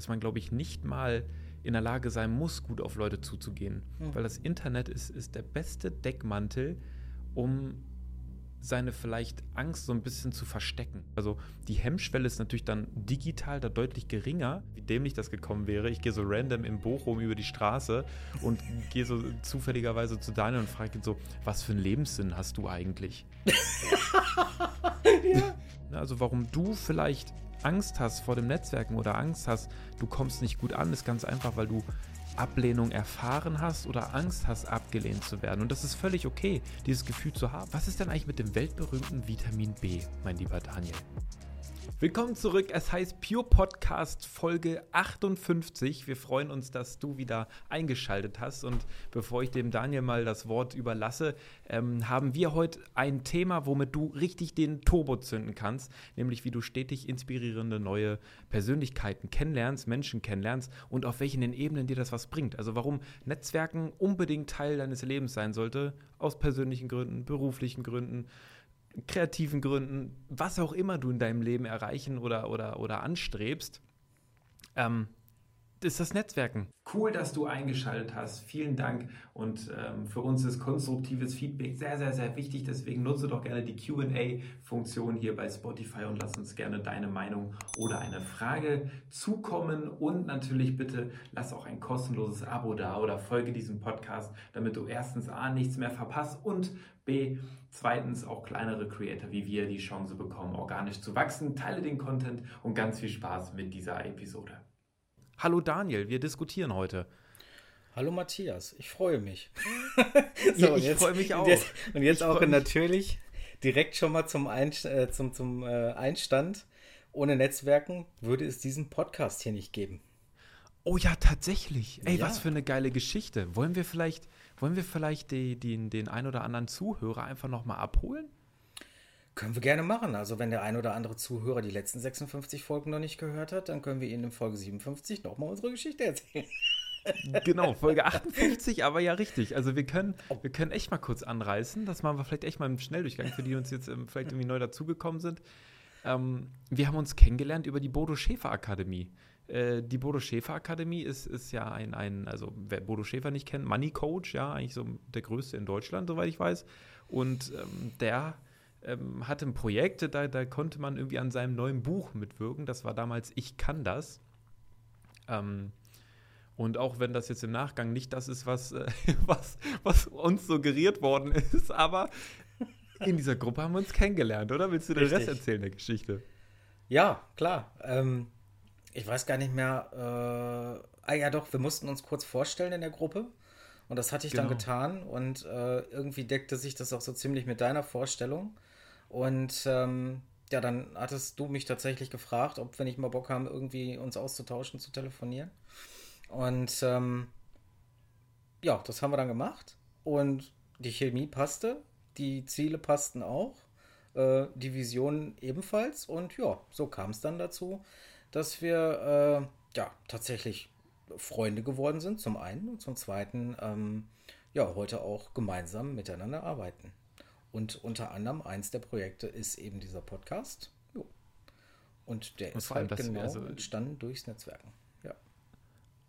dass 0.00 0.08
man, 0.08 0.18
glaube 0.18 0.38
ich, 0.38 0.50
nicht 0.50 0.82
mal 0.82 1.24
in 1.62 1.74
der 1.74 1.82
Lage 1.82 2.08
sein 2.08 2.30
muss, 2.30 2.62
gut 2.62 2.80
auf 2.80 2.94
Leute 2.94 3.20
zuzugehen. 3.20 3.82
Mhm. 3.98 4.14
Weil 4.14 4.22
das 4.22 4.38
Internet 4.38 4.88
ist, 4.88 5.10
ist 5.10 5.34
der 5.34 5.42
beste 5.42 5.90
Deckmantel, 5.90 6.78
um 7.34 7.74
seine 8.62 8.92
vielleicht 8.92 9.44
Angst 9.52 9.84
so 9.84 9.92
ein 9.92 10.00
bisschen 10.00 10.32
zu 10.32 10.46
verstecken. 10.46 11.04
Also 11.16 11.36
die 11.68 11.74
Hemmschwelle 11.74 12.26
ist 12.26 12.38
natürlich 12.38 12.64
dann 12.64 12.86
digital 12.94 13.60
da 13.60 13.68
deutlich 13.68 14.08
geringer, 14.08 14.62
wie 14.72 14.80
dämlich 14.80 15.12
das 15.12 15.30
gekommen 15.30 15.66
wäre. 15.66 15.90
Ich 15.90 16.00
gehe 16.00 16.12
so 16.12 16.22
random 16.24 16.64
in 16.64 16.80
Bochum 16.80 17.20
über 17.20 17.34
die 17.34 17.44
Straße 17.44 18.06
und 18.40 18.58
gehe 18.90 19.04
so 19.04 19.22
zufälligerweise 19.42 20.18
zu 20.18 20.32
Daniel 20.32 20.60
und 20.60 20.68
frage 20.70 20.96
ihn 20.96 21.02
so, 21.02 21.18
was 21.44 21.62
für 21.62 21.72
einen 21.72 21.82
Lebenssinn 21.82 22.38
hast 22.38 22.56
du 22.56 22.70
eigentlich? 22.70 23.26
ja. 25.30 25.54
Also 25.92 26.20
warum 26.20 26.50
du 26.50 26.72
vielleicht 26.72 27.34
Angst 27.62 28.00
hast 28.00 28.20
vor 28.20 28.36
dem 28.36 28.46
Netzwerken 28.46 28.96
oder 28.96 29.16
Angst 29.16 29.48
hast, 29.48 29.70
du 29.98 30.06
kommst 30.06 30.42
nicht 30.42 30.58
gut 30.58 30.72
an, 30.72 30.92
ist 30.92 31.04
ganz 31.04 31.24
einfach, 31.24 31.56
weil 31.56 31.66
du 31.66 31.82
Ablehnung 32.36 32.90
erfahren 32.90 33.60
hast 33.60 33.86
oder 33.86 34.14
Angst 34.14 34.46
hast, 34.46 34.66
abgelehnt 34.66 35.24
zu 35.24 35.42
werden. 35.42 35.60
Und 35.60 35.70
das 35.70 35.84
ist 35.84 35.94
völlig 35.94 36.26
okay, 36.26 36.62
dieses 36.86 37.04
Gefühl 37.04 37.32
zu 37.32 37.52
haben. 37.52 37.68
Was 37.72 37.88
ist 37.88 38.00
denn 38.00 38.08
eigentlich 38.08 38.26
mit 38.26 38.38
dem 38.38 38.54
weltberühmten 38.54 39.26
Vitamin 39.26 39.74
B, 39.80 40.00
mein 40.24 40.36
lieber 40.36 40.60
Daniel? 40.60 40.94
Willkommen 42.00 42.34
zurück. 42.34 42.68
Es 42.72 42.92
heißt 42.92 43.20
Pure 43.20 43.44
Podcast 43.44 44.26
Folge 44.26 44.82
58. 44.92 46.06
Wir 46.06 46.16
freuen 46.16 46.50
uns, 46.50 46.70
dass 46.70 46.98
du 46.98 47.18
wieder 47.18 47.46
eingeschaltet 47.68 48.40
hast. 48.40 48.64
Und 48.64 48.86
bevor 49.10 49.42
ich 49.42 49.50
dem 49.50 49.70
Daniel 49.70 50.00
mal 50.00 50.24
das 50.24 50.48
Wort 50.48 50.74
überlasse, 50.74 51.34
ähm, 51.68 52.08
haben 52.08 52.34
wir 52.34 52.54
heute 52.54 52.80
ein 52.94 53.22
Thema, 53.22 53.66
womit 53.66 53.94
du 53.94 54.06
richtig 54.06 54.54
den 54.54 54.80
Turbo 54.80 55.16
zünden 55.16 55.54
kannst, 55.54 55.92
nämlich 56.16 56.46
wie 56.46 56.50
du 56.50 56.62
stetig 56.62 57.08
inspirierende 57.08 57.78
neue 57.78 58.18
Persönlichkeiten 58.48 59.28
kennenlernst, 59.28 59.86
Menschen 59.86 60.22
kennenlernst 60.22 60.72
und 60.88 61.04
auf 61.04 61.20
welchen 61.20 61.42
Ebenen 61.52 61.86
dir 61.86 61.96
das 61.96 62.12
was 62.12 62.28
bringt. 62.28 62.58
Also 62.58 62.74
warum 62.74 63.00
Netzwerken 63.26 63.92
unbedingt 63.98 64.48
Teil 64.48 64.78
deines 64.78 65.02
Lebens 65.02 65.34
sein 65.34 65.52
sollte, 65.52 65.92
aus 66.18 66.38
persönlichen 66.38 66.88
Gründen, 66.88 67.24
beruflichen 67.24 67.82
Gründen 67.82 68.26
kreativen 69.06 69.60
Gründen, 69.60 70.24
was 70.28 70.58
auch 70.58 70.72
immer 70.72 70.98
du 70.98 71.10
in 71.10 71.18
deinem 71.18 71.42
Leben 71.42 71.64
erreichen 71.64 72.18
oder, 72.18 72.50
oder, 72.50 72.80
oder 72.80 73.02
anstrebst, 73.02 73.80
ähm, 74.76 75.08
ist 75.84 76.00
das 76.00 76.14
Netzwerken. 76.14 76.68
Cool, 76.92 77.12
dass 77.12 77.32
du 77.32 77.46
eingeschaltet 77.46 78.14
hast. 78.14 78.40
Vielen 78.40 78.76
Dank. 78.76 79.08
Und 79.32 79.70
ähm, 79.76 80.06
für 80.06 80.20
uns 80.20 80.44
ist 80.44 80.58
konstruktives 80.58 81.34
Feedback 81.34 81.76
sehr, 81.76 81.98
sehr, 81.98 82.12
sehr 82.12 82.36
wichtig. 82.36 82.64
Deswegen 82.64 83.02
nutze 83.02 83.28
doch 83.28 83.42
gerne 83.42 83.62
die 83.62 83.76
QA-Funktion 83.76 85.16
hier 85.16 85.36
bei 85.36 85.48
Spotify 85.48 86.04
und 86.04 86.20
lass 86.20 86.36
uns 86.36 86.54
gerne 86.56 86.80
deine 86.80 87.06
Meinung 87.06 87.54
oder 87.76 88.00
eine 88.00 88.20
Frage 88.20 88.90
zukommen. 89.08 89.88
Und 89.88 90.26
natürlich 90.26 90.76
bitte 90.76 91.10
lass 91.32 91.52
auch 91.52 91.66
ein 91.66 91.80
kostenloses 91.80 92.42
Abo 92.42 92.74
da 92.74 92.98
oder 92.98 93.18
folge 93.18 93.52
diesem 93.52 93.80
Podcast, 93.80 94.32
damit 94.52 94.76
du 94.76 94.86
erstens 94.86 95.28
A 95.28 95.50
nichts 95.50 95.76
mehr 95.76 95.90
verpasst 95.90 96.44
und 96.44 96.72
B 97.04 97.38
zweitens 97.70 98.26
auch 98.26 98.42
kleinere 98.42 98.88
Creator 98.88 99.30
wie 99.30 99.46
wir 99.46 99.66
die 99.66 99.78
Chance 99.78 100.16
bekommen, 100.16 100.54
organisch 100.54 101.00
zu 101.00 101.14
wachsen. 101.14 101.56
Teile 101.56 101.82
den 101.82 101.98
Content 101.98 102.42
und 102.62 102.74
ganz 102.74 103.00
viel 103.00 103.08
Spaß 103.08 103.54
mit 103.54 103.72
dieser 103.72 104.04
Episode. 104.04 104.60
Hallo 105.42 105.62
Daniel, 105.62 106.10
wir 106.10 106.20
diskutieren 106.20 106.74
heute. 106.74 107.06
Hallo 107.96 108.10
Matthias, 108.10 108.74
ich 108.78 108.90
freue 108.90 109.18
mich. 109.20 109.50
so, 110.54 110.76
ich 110.76 110.90
freue 110.90 111.14
mich 111.14 111.32
auch. 111.34 111.44
Und 111.44 111.48
jetzt, 111.48 111.66
und 111.94 112.02
jetzt 112.02 112.22
auch 112.22 112.42
natürlich 112.42 113.18
direkt 113.64 113.96
schon 113.96 114.12
mal 114.12 114.26
zum, 114.26 114.48
Ein, 114.48 114.70
äh, 114.84 115.08
zum, 115.10 115.32
zum 115.32 115.62
äh, 115.62 115.92
Einstand. 115.92 116.66
Ohne 117.12 117.36
Netzwerken 117.36 118.04
würde 118.20 118.44
es 118.44 118.58
diesen 118.58 118.90
Podcast 118.90 119.40
hier 119.40 119.52
nicht 119.52 119.72
geben. 119.72 120.02
Oh 120.84 120.98
ja, 120.98 121.16
tatsächlich. 121.16 122.02
Ey, 122.04 122.16
ja. 122.16 122.26
was 122.26 122.38
für 122.38 122.48
eine 122.48 122.62
geile 122.62 122.90
Geschichte. 122.90 123.56
Wollen 123.56 123.74
wir 123.74 123.86
vielleicht, 123.86 124.28
wollen 124.58 124.76
wir 124.76 124.84
vielleicht 124.84 125.30
die, 125.30 125.56
die, 125.56 125.88
den 125.88 126.08
ein 126.08 126.26
oder 126.26 126.44
anderen 126.44 126.68
Zuhörer 126.68 127.24
einfach 127.24 127.48
nochmal 127.48 127.78
abholen? 127.78 128.28
Können 129.40 129.54
wir 129.54 129.62
gerne 129.62 129.82
machen. 129.82 130.14
Also 130.16 130.38
wenn 130.38 130.50
der 130.50 130.60
ein 130.60 130.76
oder 130.76 130.94
andere 130.94 131.16
Zuhörer 131.16 131.62
die 131.62 131.70
letzten 131.70 131.98
56 131.98 132.62
Folgen 132.62 132.90
noch 132.90 132.98
nicht 132.98 133.16
gehört 133.16 133.52
hat, 133.52 133.70
dann 133.70 133.80
können 133.80 134.02
wir 134.02 134.08
Ihnen 134.08 134.24
in 134.24 134.32
Folge 134.32 134.58
57 134.58 135.24
nochmal 135.24 135.48
unsere 135.48 135.70
Geschichte 135.70 136.04
erzählen. 136.04 136.44
genau, 137.46 137.72
Folge 137.72 138.04
58, 138.04 138.84
aber 138.84 139.00
ja 139.00 139.14
richtig. 139.14 139.56
Also 139.56 139.76
wir 139.76 139.86
können, 139.86 140.12
wir 140.42 140.52
können 140.52 140.72
echt 140.72 140.90
mal 140.90 140.98
kurz 140.98 141.22
anreißen. 141.22 141.86
Das 141.86 142.02
machen 142.02 142.18
wir 142.18 142.24
vielleicht 142.26 142.44
echt 142.44 142.60
mal 142.60 142.66
im 142.66 142.78
Schnelldurchgang, 142.78 143.28
für 143.28 143.42
die 143.42 143.54
uns 143.54 143.70
jetzt 143.70 143.88
ähm, 143.88 144.08
vielleicht 144.08 144.30
irgendwie 144.30 144.46
neu 144.46 144.58
dazugekommen 144.58 145.22
sind. 145.22 145.40
Ähm, 146.04 146.48
wir 146.68 146.86
haben 146.86 146.96
uns 146.96 147.16
kennengelernt 147.16 147.66
über 147.66 147.80
die 147.80 147.88
Bodo 147.88 148.16
Schäfer 148.16 148.52
Akademie. 148.52 149.10
Äh, 149.46 149.82
die 149.82 149.96
Bodo 149.96 150.20
Schäfer 150.20 150.52
Akademie 150.52 151.00
ist, 151.00 151.24
ist 151.24 151.50
ja 151.50 151.72
ein, 151.72 151.94
ein, 151.94 152.28
also 152.28 152.52
wer 152.54 152.82
Bodo 152.82 153.04
Schäfer 153.04 153.30
nicht 153.30 153.48
kennt, 153.48 153.64
Money 153.64 153.90
Coach, 153.90 154.34
ja, 154.34 154.52
eigentlich 154.52 154.74
so 154.74 154.86
der 155.08 155.22
größte 155.22 155.56
in 155.56 155.64
Deutschland, 155.64 156.08
soweit 156.08 156.28
ich 156.28 156.38
weiß. 156.38 156.66
Und 157.08 157.52
ähm, 157.58 157.92
der 158.00 158.36
ähm, 158.84 159.28
hatte 159.28 159.46
ein 159.46 159.54
Projekt, 159.54 160.14
da, 160.14 160.28
da 160.28 160.44
konnte 160.44 160.80
man 160.80 160.96
irgendwie 160.96 161.18
an 161.18 161.30
seinem 161.30 161.54
neuen 161.54 161.82
Buch 161.82 162.14
mitwirken. 162.14 162.66
Das 162.66 162.84
war 162.84 162.94
damals 162.94 163.32
Ich 163.34 163.56
kann 163.56 163.84
das. 163.84 164.20
Ähm, 165.28 165.72
und 166.56 166.76
auch 166.76 166.98
wenn 166.98 167.12
das 167.12 167.28
jetzt 167.28 167.42
im 167.42 167.52
Nachgang 167.52 167.92
nicht 167.92 168.12
das 168.12 168.28
ist, 168.28 168.46
was, 168.46 168.72
äh, 168.72 168.86
was, 169.26 169.58
was 169.82 170.06
uns 170.06 170.46
suggeriert 170.46 171.02
worden 171.02 171.32
ist, 171.32 171.70
aber 171.70 172.10
in 173.00 173.16
dieser 173.16 173.36
Gruppe 173.36 173.62
haben 173.62 173.72
wir 173.72 173.78
uns 173.78 173.92
kennengelernt, 173.92 174.52
oder? 174.52 174.70
Willst 174.70 174.88
du 174.88 174.94
den 174.94 175.08
Rest 175.08 175.28
erzählen 175.28 175.62
der 175.62 175.70
Geschichte? 175.70 176.22
Ja, 176.88 177.22
klar. 177.36 177.70
Ähm, 177.82 178.26
ich 178.92 179.06
weiß 179.06 179.26
gar 179.26 179.38
nicht 179.38 179.54
mehr. 179.54 179.88
Äh, 179.92 181.08
ah 181.10 181.14
ja, 181.14 181.30
doch, 181.30 181.50
wir 181.52 181.60
mussten 181.60 181.88
uns 181.88 182.02
kurz 182.02 182.24
vorstellen 182.24 182.72
in 182.72 182.80
der 182.80 182.90
Gruppe. 182.90 183.26
Und 183.88 183.96
das 183.96 184.12
hatte 184.12 184.26
ich 184.26 184.32
genau. 184.32 184.48
dann 184.48 184.58
getan. 184.58 185.02
Und 185.02 185.44
äh, 185.46 185.80
irgendwie 185.80 186.24
deckte 186.24 186.56
sich 186.56 186.74
das 186.74 186.92
auch 186.92 187.00
so 187.00 187.12
ziemlich 187.12 187.46
mit 187.46 187.60
deiner 187.60 187.82
Vorstellung. 187.82 188.56
Und 189.10 189.64
ähm, 189.66 190.22
ja, 190.50 190.60
dann 190.60 190.92
hattest 190.94 191.38
du 191.38 191.46
mich 191.48 191.64
tatsächlich 191.64 192.10
gefragt, 192.10 192.58
ob 192.58 192.78
wir 192.78 192.84
nicht 192.84 192.96
mal 192.96 193.10
Bock 193.10 193.28
haben, 193.28 193.46
irgendwie 193.46 193.98
uns 193.98 194.16
auszutauschen, 194.16 194.80
zu 194.80 194.92
telefonieren. 194.92 195.50
Und 196.28 196.82
ähm, 196.82 197.28
ja, 198.62 198.80
das 198.86 199.02
haben 199.02 199.10
wir 199.10 199.16
dann 199.16 199.28
gemacht. 199.28 199.76
Und 200.04 200.52
die 200.78 200.92
Chemie 200.92 201.26
passte, 201.26 201.82
die 202.18 202.46
Ziele 202.46 202.78
passten 202.78 203.22
auch, 203.22 203.56
äh, 204.14 204.46
die 204.54 204.74
Vision 204.74 205.36
ebenfalls. 205.40 206.06
Und 206.06 206.36
ja, 206.36 206.60
so 206.70 206.86
kam 206.86 207.10
es 207.10 207.20
dann 207.20 207.38
dazu, 207.38 207.84
dass 208.30 208.62
wir 208.62 209.48
äh, 209.76 209.76
ja 209.76 209.90
tatsächlich 210.06 210.70
Freunde 211.16 211.64
geworden 211.64 212.00
sind, 212.00 212.20
zum 212.20 212.36
einen. 212.36 212.68
Und 212.68 212.80
zum 212.80 212.94
zweiten, 212.94 213.56
ähm, 213.60 214.06
ja, 214.54 214.72
heute 214.76 215.00
auch 215.00 215.34
gemeinsam 215.34 215.96
miteinander 215.96 216.44
arbeiten. 216.44 216.92
Und 217.52 217.76
unter 217.82 218.12
anderem 218.12 218.42
eins 218.42 218.70
der 218.70 218.78
Projekte 218.78 219.26
ist 219.26 219.58
eben 219.58 219.80
dieser 219.80 220.00
Podcast. 220.00 220.72
Jo. 220.94 221.06
Und 222.06 222.38
der 222.40 222.52
und 222.52 222.58
ist 222.58 222.70
halt 222.70 222.94
genau 222.96 223.20
also, 223.20 223.44
entstanden 223.44 223.98
durchs 223.98 224.26
Netzwerken. 224.26 224.72
Ja. 225.02 225.14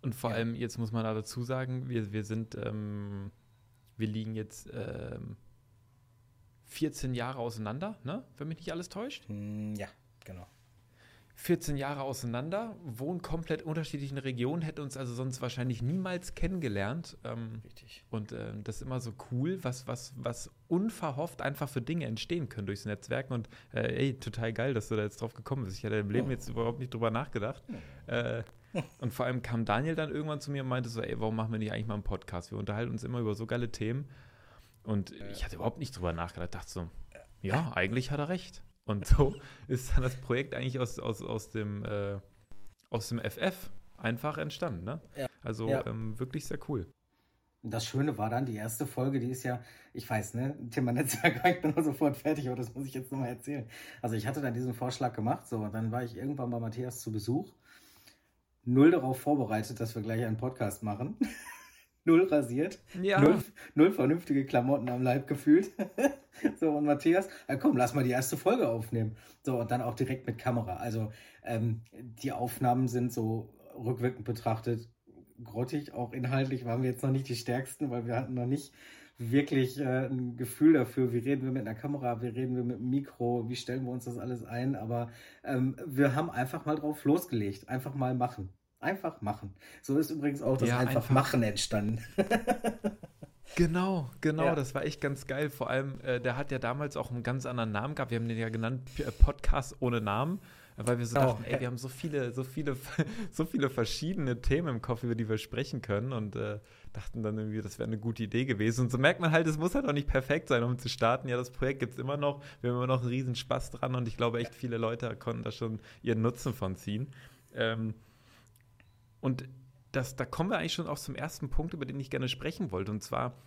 Und 0.01 0.13
vor 0.13 0.31
ja. 0.31 0.38
allem, 0.38 0.56
jetzt 0.56 0.78
muss 0.78 0.91
man 0.91 1.03
da 1.03 1.13
dazu 1.13 1.44
sagen, 1.44 1.90
wir, 1.90 2.12
wir 2.12 2.24
sind, 2.24 2.56
ähm, 2.56 3.31
wir 3.97 4.07
liegen 4.07 4.35
jetzt 4.35 4.69
ähm, 4.74 5.38
14 6.66 7.13
Jahre 7.13 7.40
auseinander, 7.40 7.97
ne? 8.03 8.24
wenn 8.38 8.47
mich 8.47 8.57
nicht 8.57 8.72
alles 8.72 8.90
täuscht. 8.90 9.28
Hm, 9.28 9.75
ja, 9.75 9.88
genau. 10.24 10.47
14 11.41 11.75
Jahre 11.75 12.03
auseinander, 12.03 12.75
wohnen 12.84 13.24
komplett 13.24 13.63
unterschiedlichen 13.63 14.19
Regionen, 14.19 14.62
hätte 14.62 14.84
uns 14.84 14.96
also 14.96 15.16
sonst 15.16 15.41
wahrscheinlich 15.41 15.81
niemals 15.81 16.35
kennengelernt. 16.35 17.18
Ähm, 17.24 17.63
Richtig. 17.66 18.03
Und 18.12 18.31
äh, 18.31 18.53
das 18.63 18.75
ist 18.75 18.81
immer 18.84 19.00
so 19.00 19.12
cool, 19.31 19.57
was, 19.63 19.88
was, 19.88 20.13
was 20.18 20.51
unverhofft 20.68 21.41
einfach 21.41 21.68
für 21.68 21.81
Dinge 21.81 22.06
entstehen 22.06 22.47
können 22.47 22.68
durchs 22.68 22.85
Netzwerken. 22.85 23.34
Und 23.34 23.50
äh, 23.74 23.91
ey, 23.91 24.19
total 24.19 24.53
geil, 24.53 24.75
dass 24.75 24.90
du 24.90 24.96
da 24.96 25.01
jetzt 25.01 25.19
drauf 25.19 25.34
gekommen 25.34 25.63
bist. 25.63 25.80
Ich 25.80 25.84
hatte 25.84 25.96
im 25.96 26.12
Leben 26.12 26.30
jetzt 26.30 26.47
überhaupt 26.47 26.78
nicht 26.78 26.94
drüber 26.94 27.09
nachgedacht. 27.09 27.63
Äh, 28.06 28.44
und 29.00 29.12
vor 29.12 29.25
allem 29.25 29.41
kam 29.41 29.65
Daniel 29.65 29.95
dann 29.95 30.12
irgendwann 30.12 30.42
zu 30.42 30.51
mir 30.51 30.62
und 30.62 30.69
meinte 30.69 30.89
so, 30.89 31.01
ey, 31.01 31.19
warum 31.19 31.36
machen 31.36 31.51
wir 31.51 31.57
nicht 31.57 31.71
eigentlich 31.71 31.88
mal 31.88 31.95
einen 31.95 32.04
Podcast? 32.04 32.51
Wir 32.51 32.60
unterhalten 32.60 32.92
uns 32.92 33.04
immer 33.04 33.18
über 33.18 33.33
so 33.33 33.48
geile 33.48 33.71
Themen. 33.71 34.07
Und 34.83 35.12
ich 35.31 35.44
hatte 35.44 35.56
überhaupt 35.56 35.80
nicht 35.80 35.98
drüber 35.98 36.13
nachgedacht. 36.13 36.54
Dachte 36.54 36.69
so, 36.69 36.89
ja, 37.42 37.71
eigentlich 37.74 38.12
hat 38.12 38.19
er 38.19 38.30
recht. 38.30 38.62
Und 38.86 39.06
so 39.06 39.36
ist 39.68 39.92
dann 39.94 40.04
das 40.04 40.16
Projekt 40.16 40.54
eigentlich 40.54 40.80
aus, 40.80 41.00
aus, 41.00 41.22
aus, 41.22 41.51
dem, 41.51 41.86
äh, 41.86 42.19
aus 42.89 43.10
dem 43.10 43.19
FF 43.19 43.69
einfach 43.98 44.38
entstanden. 44.38 44.83
Ne? 44.83 45.01
Ja. 45.16 45.28
Also 45.44 45.69
ja. 45.69 45.86
Ähm, 45.86 46.19
wirklich 46.19 46.45
sehr 46.45 46.60
cool. 46.68 46.92
Das 47.63 47.86
Schöne 47.86 48.18
war 48.18 48.31
dann, 48.31 48.48
die 48.48 48.56
erste 48.56 48.88
Folge, 48.88 49.19
die 49.19 49.30
ist 49.30 49.44
ja, 49.44 49.62
ich 49.94 50.10
weiß, 50.10 50.33
ne, 50.33 50.57
Thema 50.72 50.94
Netzwerk, 50.94 51.42
ich 51.45 51.62
bin 51.62 51.83
sofort 51.83 52.18
fertig, 52.18 52.48
aber 52.48 52.57
das 52.57 52.74
muss 52.74 52.88
ich 52.88 52.94
jetzt 52.95 53.12
nochmal 53.12 53.30
erzählen. 53.30 53.69
Also 54.01 54.16
ich 54.16 54.25
hatte 54.25 54.42
dann 54.42 54.56
diesen 54.56 54.74
Vorschlag 54.74 55.13
gemacht, 55.13 55.48
so, 55.48 55.57
und 55.57 55.74
dann 55.74 55.92
war 55.92 56.04
ich 56.04 56.18
irgendwann 56.18 56.50
bei 56.50 56.60
Matthias 56.60 57.01
zu 57.01 57.12
Besuch, 57.12 57.54
null 58.63 58.89
darauf 58.89 59.19
vorbereitet, 59.19 59.80
dass 59.80 59.94
wir 59.94 60.01
gleich 60.01 60.25
einen 60.25 60.38
Podcast 60.38 60.81
machen. 60.81 61.18
null 62.03 62.24
rasiert, 62.24 62.80
ja. 63.01 63.21
null, 63.21 63.39
null 63.75 63.92
vernünftige 63.92 64.45
Klamotten 64.45 64.89
am 64.89 65.03
Leib 65.03 65.27
gefühlt. 65.27 65.71
so, 66.59 66.71
und 66.71 66.86
Matthias, 66.86 67.30
ja, 67.48 67.56
komm, 67.56 67.77
lass 67.77 67.94
mal 67.94 68.03
die 68.03 68.12
erste 68.12 68.38
Folge 68.38 68.68
aufnehmen. 68.68 69.15
So, 69.44 69.59
und 69.59 69.71
dann 69.71 69.81
auch 69.81 69.94
direkt 69.94 70.25
mit 70.27 70.38
Kamera. 70.38 70.77
Also, 70.77 71.12
ähm, 71.44 71.81
die 71.94 72.31
Aufnahmen 72.31 72.88
sind 72.88 73.12
so 73.12 73.53
rückwirkend 73.75 74.25
betrachtet 74.25 74.89
grottig. 75.44 75.94
Auch 75.94 76.13
inhaltlich 76.13 76.65
waren 76.65 76.83
wir 76.83 76.92
jetzt 76.92 77.03
noch 77.03 77.12
nicht 77.12 77.27
die 77.30 77.36
Stärksten, 77.36 77.89
weil 77.89 78.06
wir 78.06 78.15
hatten 78.15 78.33
noch 78.33 78.45
nicht 78.45 78.74
wirklich 79.18 79.80
äh, 79.80 80.07
ein 80.07 80.36
Gefühl 80.36 80.74
dafür, 80.74 81.13
wie 81.13 81.19
reden 81.19 81.44
wir 81.44 81.51
mit 81.51 81.68
einer 81.68 81.75
Kamera, 81.75 82.21
wie 82.21 82.27
reden 82.27 82.56
wir 82.56 82.63
mit 82.63 82.77
einem 82.77 82.89
Mikro, 82.89 83.48
wie 83.50 83.56
stellen 83.56 83.83
wir 83.86 83.92
uns 83.92 84.06
das 84.06 84.18
alles 84.18 84.44
ein. 84.44 84.75
Aber 84.75 85.12
ähm, 85.44 85.75
wir 85.86 86.15
haben 86.15 86.30
einfach 86.30 86.65
mal 86.65 86.75
drauf 86.75 87.03
losgelegt, 87.06 87.69
einfach 87.69 87.94
mal 87.94 88.15
machen. 88.15 88.50
Einfach 88.81 89.22
machen. 89.22 89.54
So 89.81 89.98
ist 89.98 90.10
übrigens 90.10 90.42
auch 90.42 90.57
das 90.57 90.68
ja, 90.68 90.80
einfach, 90.80 90.95
einfach 90.98 91.10
machen 91.12 91.44
entstanden. 91.44 92.04
Genau, 93.56 94.10
genau, 94.22 94.45
ja. 94.45 94.56
das 94.56 94.74
war 94.75 94.86
echt 94.86 95.01
ganz 95.01 95.28
geil. 95.28 95.50
Vor 95.50 95.69
allem, 95.69 96.00
äh, 96.01 96.19
der 96.19 96.38
hat 96.38 96.51
ja 96.51 96.60
damals 96.60 96.95
auch 96.95 97.12
einen 97.12 97.24
ganz 97.24 97.45
anderen 97.45 97.72
Namen 97.72 97.95
gehabt. 97.95 98.12
Wir 98.12 98.19
haben 98.19 98.28
den 98.28 98.38
ja 98.38 98.50
genannt 98.50 98.81
äh, 99.00 99.12
Podcast 99.12 99.75
ohne 99.81 100.00
Namen, 100.00 100.39
weil 100.78 101.00
wir 101.00 101.06
so 101.06 101.18
oh, 101.18 101.22
dachten, 101.22 101.44
ey, 101.44 101.60
wir 101.60 101.68
haben 101.68 101.78
so 101.78 101.89
viele, 101.89 102.31
so 102.31 102.44
viele, 102.44 102.78
so 103.31 103.45
viele 103.45 103.69
verschiedene 103.69 104.42
Themen 104.42 104.69
im 104.69 104.81
Kopf, 104.81 105.04
über 105.04 105.16
die 105.16 105.27
wir 105.27 105.38
sprechen 105.38 105.81
können 105.81 106.13
und 106.13 106.36
äh, 106.36 106.60
dachten 106.94 107.24
dann 107.24 107.38
irgendwie, 107.38 107.62
das 107.62 107.77
wäre 107.77 107.88
eine 107.88 107.98
gute 107.98 108.24
Idee 108.24 108.45
gewesen. 108.45 108.86
Und 108.86 108.92
so 108.92 108.98
merkt 108.98 109.19
man 109.19 109.31
halt, 109.31 109.48
es 109.48 109.57
muss 109.57 109.75
halt 109.75 109.86
auch 109.86 109.94
nicht 109.94 110.07
perfekt 110.07 110.48
sein, 110.48 110.63
um 110.63 110.77
zu 110.80 110.88
starten. 110.88 111.27
Ja, 111.27 111.38
das 111.38 111.51
Projekt 111.51 111.81
gibt 111.81 111.94
es 111.94 112.00
immer 112.00 112.18
noch. 112.18 112.42
Wir 112.62 112.69
haben 112.69 112.77
immer 112.77 112.88
noch 112.88 113.01
einen 113.01 113.10
riesen 113.10 113.36
Spaß 113.36 113.72
dran 113.72 113.95
und 113.95 114.07
ich 114.07 114.16
glaube, 114.16 114.39
echt 114.39 114.56
viele 114.56 114.77
Leute 114.77 115.13
konnten 115.18 115.44
da 115.44 115.51
schon 115.51 115.80
ihren 116.01 116.22
Nutzen 116.22 116.54
von 116.54 116.75
ziehen. 116.77 117.13
Ähm, 117.54 117.95
und 119.21 119.47
das, 119.91 120.15
da 120.15 120.25
kommen 120.25 120.50
wir 120.50 120.57
eigentlich 120.57 120.73
schon 120.73 120.88
auch 120.88 121.00
zum 121.00 121.15
ersten 121.15 121.50
Punkt, 121.50 121.73
über 121.73 121.85
den 121.85 122.00
ich 122.00 122.09
gerne 122.09 122.27
sprechen 122.27 122.71
wollte. 122.71 122.91
Und 122.91 123.03
zwar 123.03 123.38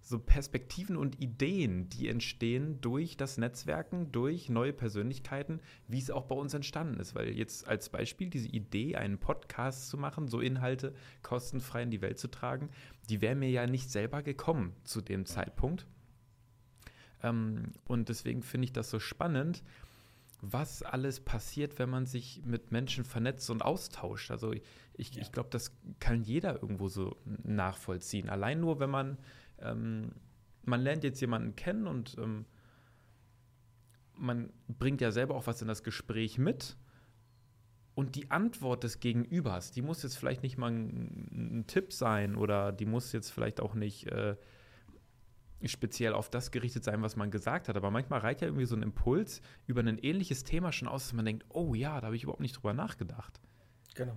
so 0.00 0.18
Perspektiven 0.18 0.96
und 0.98 1.20
Ideen, 1.20 1.88
die 1.88 2.08
entstehen 2.08 2.80
durch 2.82 3.16
das 3.16 3.38
Netzwerken, 3.38 4.12
durch 4.12 4.50
neue 4.50 4.74
Persönlichkeiten, 4.74 5.60
wie 5.88 5.98
es 5.98 6.10
auch 6.10 6.26
bei 6.26 6.34
uns 6.34 6.52
entstanden 6.52 7.00
ist. 7.00 7.14
Weil 7.14 7.30
jetzt 7.30 7.66
als 7.66 7.88
Beispiel 7.88 8.28
diese 8.28 8.48
Idee, 8.48 8.96
einen 8.96 9.18
Podcast 9.18 9.88
zu 9.88 9.96
machen, 9.96 10.28
so 10.28 10.40
Inhalte 10.40 10.94
kostenfrei 11.22 11.82
in 11.82 11.90
die 11.90 12.02
Welt 12.02 12.18
zu 12.18 12.28
tragen, 12.28 12.68
die 13.08 13.22
wäre 13.22 13.34
mir 13.34 13.48
ja 13.48 13.66
nicht 13.66 13.90
selber 13.90 14.22
gekommen 14.22 14.74
zu 14.84 15.00
dem 15.00 15.24
Zeitpunkt. 15.24 15.86
Ähm, 17.22 17.72
und 17.86 18.10
deswegen 18.10 18.42
finde 18.42 18.66
ich 18.66 18.72
das 18.72 18.90
so 18.90 19.00
spannend, 19.00 19.64
was 20.52 20.82
alles 20.82 21.20
passiert, 21.20 21.78
wenn 21.78 21.90
man 21.90 22.06
sich 22.06 22.42
mit 22.44 22.72
Menschen 22.72 23.04
vernetzt 23.04 23.48
und 23.50 23.62
austauscht. 23.62 24.30
Also 24.30 24.52
ich, 24.52 25.14
ja. 25.14 25.22
ich 25.22 25.32
glaube, 25.32 25.48
das 25.50 25.76
kann 26.00 26.22
jeder 26.22 26.60
irgendwo 26.62 26.88
so 26.88 27.16
nachvollziehen. 27.42 28.28
Allein 28.28 28.60
nur, 28.60 28.80
wenn 28.80 28.90
man, 28.90 29.18
ähm, 29.58 30.12
man 30.64 30.80
lernt 30.80 31.04
jetzt 31.04 31.20
jemanden 31.20 31.56
kennen 31.56 31.86
und 31.86 32.16
ähm, 32.18 32.46
man 34.16 34.52
bringt 34.68 35.00
ja 35.00 35.10
selber 35.10 35.34
auch 35.34 35.46
was 35.46 35.62
in 35.62 35.68
das 35.68 35.82
Gespräch 35.82 36.38
mit. 36.38 36.76
Und 37.94 38.16
die 38.16 38.30
Antwort 38.30 38.82
des 38.82 38.98
Gegenübers, 38.98 39.70
die 39.70 39.82
muss 39.82 40.02
jetzt 40.02 40.16
vielleicht 40.16 40.42
nicht 40.42 40.58
mal 40.58 40.72
ein, 40.72 41.58
ein 41.58 41.66
Tipp 41.66 41.92
sein 41.92 42.34
oder 42.34 42.72
die 42.72 42.86
muss 42.86 43.12
jetzt 43.12 43.30
vielleicht 43.30 43.60
auch 43.60 43.74
nicht 43.74 44.08
äh, 44.08 44.36
speziell 45.68 46.12
auf 46.12 46.30
das 46.30 46.50
gerichtet 46.50 46.84
sein, 46.84 47.02
was 47.02 47.16
man 47.16 47.30
gesagt 47.30 47.68
hat. 47.68 47.76
Aber 47.76 47.90
manchmal 47.90 48.20
reicht 48.20 48.40
ja 48.40 48.48
irgendwie 48.48 48.66
so 48.66 48.76
ein 48.76 48.82
Impuls 48.82 49.40
über 49.66 49.80
ein 49.80 49.98
ähnliches 49.98 50.44
Thema 50.44 50.72
schon 50.72 50.88
aus, 50.88 51.04
dass 51.04 51.12
man 51.12 51.24
denkt, 51.24 51.44
oh 51.48 51.74
ja, 51.74 52.00
da 52.00 52.06
habe 52.06 52.16
ich 52.16 52.22
überhaupt 52.24 52.40
nicht 52.40 52.56
drüber 52.56 52.74
nachgedacht. 52.74 53.40
Genau. 53.94 54.16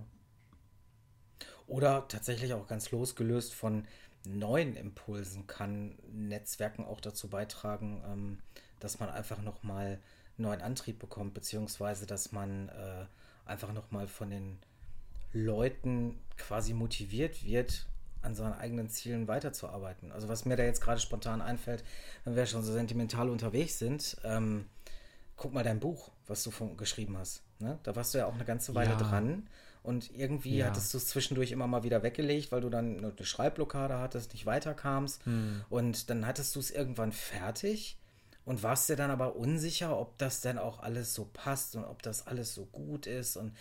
Oder 1.66 2.08
tatsächlich 2.08 2.54
auch 2.54 2.66
ganz 2.66 2.90
losgelöst 2.90 3.54
von 3.54 3.86
neuen 4.24 4.74
Impulsen 4.74 5.46
kann 5.46 5.98
Netzwerken 6.10 6.84
auch 6.84 7.00
dazu 7.00 7.28
beitragen, 7.28 8.02
ähm, 8.06 8.38
dass 8.80 8.98
man 8.98 9.10
einfach 9.10 9.42
nochmal 9.42 10.00
neuen 10.36 10.60
Antrieb 10.60 10.98
bekommt, 10.98 11.34
beziehungsweise 11.34 12.06
dass 12.06 12.32
man 12.32 12.68
äh, 12.68 13.06
einfach 13.44 13.72
nochmal 13.72 14.06
von 14.06 14.30
den 14.30 14.58
Leuten 15.32 16.18
quasi 16.36 16.72
motiviert 16.72 17.44
wird, 17.44 17.86
an 18.28 18.34
seinen 18.34 18.52
eigenen 18.52 18.88
Zielen 18.88 19.26
weiterzuarbeiten. 19.26 20.12
Also 20.12 20.28
was 20.28 20.44
mir 20.44 20.56
da 20.56 20.62
jetzt 20.62 20.80
gerade 20.80 21.00
spontan 21.00 21.40
einfällt, 21.40 21.82
wenn 22.24 22.36
wir 22.36 22.46
schon 22.46 22.62
so 22.62 22.72
sentimental 22.72 23.30
unterwegs 23.30 23.78
sind, 23.78 24.16
ähm, 24.22 24.66
guck 25.36 25.54
mal 25.54 25.64
dein 25.64 25.80
Buch, 25.80 26.10
was 26.26 26.44
du 26.44 26.50
von, 26.50 26.76
geschrieben 26.76 27.16
hast. 27.18 27.42
Ne? 27.58 27.78
Da 27.82 27.96
warst 27.96 28.14
du 28.14 28.18
ja 28.18 28.26
auch 28.26 28.34
eine 28.34 28.44
ganze 28.44 28.74
Weile 28.74 28.90
ja. 28.90 28.98
dran 28.98 29.48
und 29.82 30.14
irgendwie 30.14 30.58
ja. 30.58 30.66
hattest 30.66 30.92
du 30.92 30.98
es 30.98 31.06
zwischendurch 31.06 31.50
immer 31.52 31.66
mal 31.66 31.82
wieder 31.82 32.02
weggelegt, 32.02 32.52
weil 32.52 32.60
du 32.60 32.68
dann 32.68 32.98
eine 32.98 33.24
Schreibblockade 33.24 33.98
hattest, 33.98 34.32
nicht 34.34 34.44
weiterkamst 34.44 35.24
hm. 35.24 35.64
und 35.70 36.10
dann 36.10 36.26
hattest 36.26 36.54
du 36.54 36.60
es 36.60 36.70
irgendwann 36.70 37.12
fertig 37.12 37.96
und 38.44 38.62
warst 38.62 38.88
dir 38.88 38.96
dann 38.96 39.10
aber 39.10 39.36
unsicher, 39.36 39.98
ob 39.98 40.18
das 40.18 40.42
denn 40.42 40.58
auch 40.58 40.80
alles 40.80 41.14
so 41.14 41.28
passt 41.32 41.76
und 41.76 41.84
ob 41.84 42.02
das 42.02 42.26
alles 42.26 42.54
so 42.54 42.66
gut 42.66 43.06
ist 43.06 43.36
und 43.36 43.52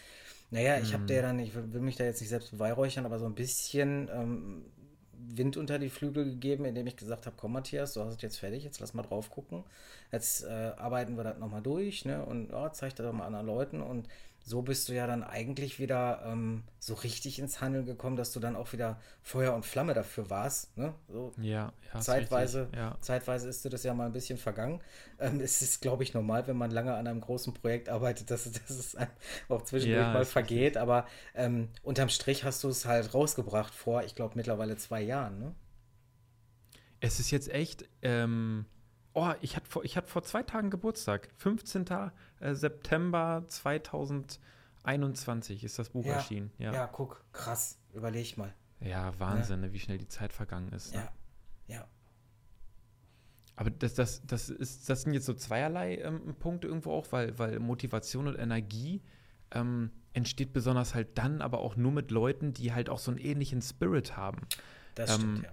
naja, 0.49 0.77
ich 0.79 0.93
habe 0.93 1.03
mhm. 1.03 1.07
dir 1.07 1.21
dann, 1.21 1.39
ich 1.39 1.53
will 1.55 1.81
mich 1.81 1.97
da 1.97 2.05
jetzt 2.05 2.21
nicht 2.21 2.29
selbst 2.29 2.51
beweihräuchern, 2.51 3.05
aber 3.05 3.19
so 3.19 3.25
ein 3.25 3.35
bisschen 3.35 4.09
ähm, 4.13 4.65
Wind 5.13 5.57
unter 5.57 5.77
die 5.77 5.89
Flügel 5.89 6.25
gegeben, 6.25 6.65
indem 6.65 6.87
ich 6.87 6.95
gesagt 6.95 7.25
habe, 7.25 7.35
komm 7.37 7.53
Matthias, 7.53 7.93
du 7.93 8.01
hast 8.01 8.15
es 8.15 8.21
jetzt 8.21 8.37
fertig, 8.37 8.63
jetzt 8.63 8.79
lass 8.79 8.93
mal 8.93 9.03
drauf 9.03 9.29
gucken. 9.29 9.63
Jetzt 10.11 10.45
äh, 10.45 10.71
arbeiten 10.77 11.17
wir 11.17 11.23
das 11.23 11.37
nochmal 11.37 11.61
durch, 11.61 12.05
ne? 12.05 12.25
Und 12.25 12.53
oh, 12.53 12.69
zeig 12.69 12.95
das 12.95 13.05
doch 13.05 13.13
mal 13.13 13.25
anderen 13.25 13.45
Leuten 13.45 13.81
und 13.81 14.07
so 14.47 14.61
bist 14.61 14.87
du 14.87 14.93
ja 14.93 15.07
dann 15.07 15.25
eigentlich 15.25 15.77
wieder 15.77 16.23
ähm, 16.25 16.63
so 16.79 16.93
richtig 16.93 17.37
ins 17.37 17.59
Handeln 17.59 17.85
gekommen, 17.85 18.15
dass 18.15 18.31
du 18.31 18.39
dann 18.39 18.55
auch 18.55 18.71
wieder 18.71 18.97
Feuer 19.21 19.53
und 19.53 19.65
Flamme 19.65 19.93
dafür 19.93 20.29
warst. 20.29 20.77
Ne? 20.77 20.93
So 21.09 21.33
ja, 21.37 21.73
ja 21.93 21.99
zeitweise, 21.99 22.69
ja. 22.73 22.97
zeitweise 23.01 23.49
ist 23.49 23.65
dir 23.65 23.69
das 23.69 23.83
ja 23.83 23.93
mal 23.93 24.05
ein 24.05 24.13
bisschen 24.13 24.37
vergangen. 24.37 24.79
Ähm, 25.19 25.41
es 25.41 25.61
ist, 25.61 25.81
glaube 25.81 26.03
ich, 26.03 26.13
normal, 26.13 26.47
wenn 26.47 26.55
man 26.55 26.71
lange 26.71 26.93
an 26.93 27.07
einem 27.07 27.19
großen 27.19 27.53
Projekt 27.53 27.89
arbeitet, 27.89 28.31
dass, 28.31 28.49
dass 28.67 28.69
es 28.69 28.95
auch 29.49 29.63
zwischendurch 29.63 30.07
ja, 30.07 30.13
mal 30.13 30.23
vergeht. 30.23 30.77
Richtig. 30.77 30.81
Aber 30.81 31.07
ähm, 31.35 31.67
unterm 31.83 32.07
Strich 32.07 32.45
hast 32.45 32.63
du 32.63 32.69
es 32.69 32.85
halt 32.85 33.13
rausgebracht 33.13 33.75
vor, 33.75 34.03
ich 34.03 34.15
glaube, 34.15 34.35
mittlerweile 34.37 34.77
zwei 34.77 35.01
Jahren. 35.01 35.39
Ne? 35.39 35.55
Es 37.01 37.19
ist 37.19 37.31
jetzt 37.31 37.49
echt. 37.49 37.83
Ähm 38.01 38.65
Oh, 39.19 39.33
ich 39.41 39.55
hatte 39.55 39.67
vor, 39.67 39.83
ich 39.83 39.97
hatte 39.97 40.07
vor 40.07 40.21
zwei 40.21 40.43
Tagen 40.43 40.69
Geburtstag. 40.69 41.29
15. 41.37 41.85
Äh, 42.39 42.55
September 42.55 43.43
2021 43.47 45.63
ist 45.63 45.79
das 45.79 45.89
Buch 45.89 46.05
ja, 46.05 46.13
erschienen. 46.13 46.51
Ja. 46.57 46.73
ja, 46.73 46.87
guck, 46.87 47.23
krass. 47.33 47.79
Überleg 47.93 48.37
mal. 48.37 48.53
Ja, 48.79 49.17
Wahnsinn, 49.19 49.61
ja. 49.61 49.67
Ne, 49.67 49.73
wie 49.73 49.79
schnell 49.79 49.97
die 49.97 50.07
Zeit 50.07 50.33
vergangen 50.33 50.71
ist. 50.71 50.93
Ne? 50.93 51.07
Ja, 51.67 51.75
ja. 51.75 51.87
Aber 53.55 53.71
das, 53.71 53.95
das, 53.95 54.21
das, 54.27 54.49
ist, 54.49 54.87
das 54.87 55.01
sind 55.01 55.13
jetzt 55.13 55.25
so 55.25 55.33
zweierlei 55.33 55.95
ähm, 55.95 56.35
Punkte 56.37 56.67
irgendwo 56.67 56.91
auch, 56.91 57.11
weil, 57.11 57.39
weil 57.39 57.59
Motivation 57.59 58.27
und 58.27 58.35
Energie 58.35 59.01
ähm, 59.51 59.89
entsteht 60.13 60.53
besonders 60.53 60.93
halt 60.93 61.17
dann, 61.17 61.41
aber 61.41 61.59
auch 61.59 61.75
nur 61.75 61.91
mit 61.91 62.11
Leuten, 62.11 62.53
die 62.53 62.73
halt 62.73 62.89
auch 62.89 62.99
so 62.99 63.09
einen 63.09 63.19
ähnlichen 63.19 63.63
Spirit 63.63 64.15
haben. 64.15 64.41
Das 64.93 65.15
ähm, 65.15 65.15
stimmt, 65.15 65.43
ja. 65.43 65.51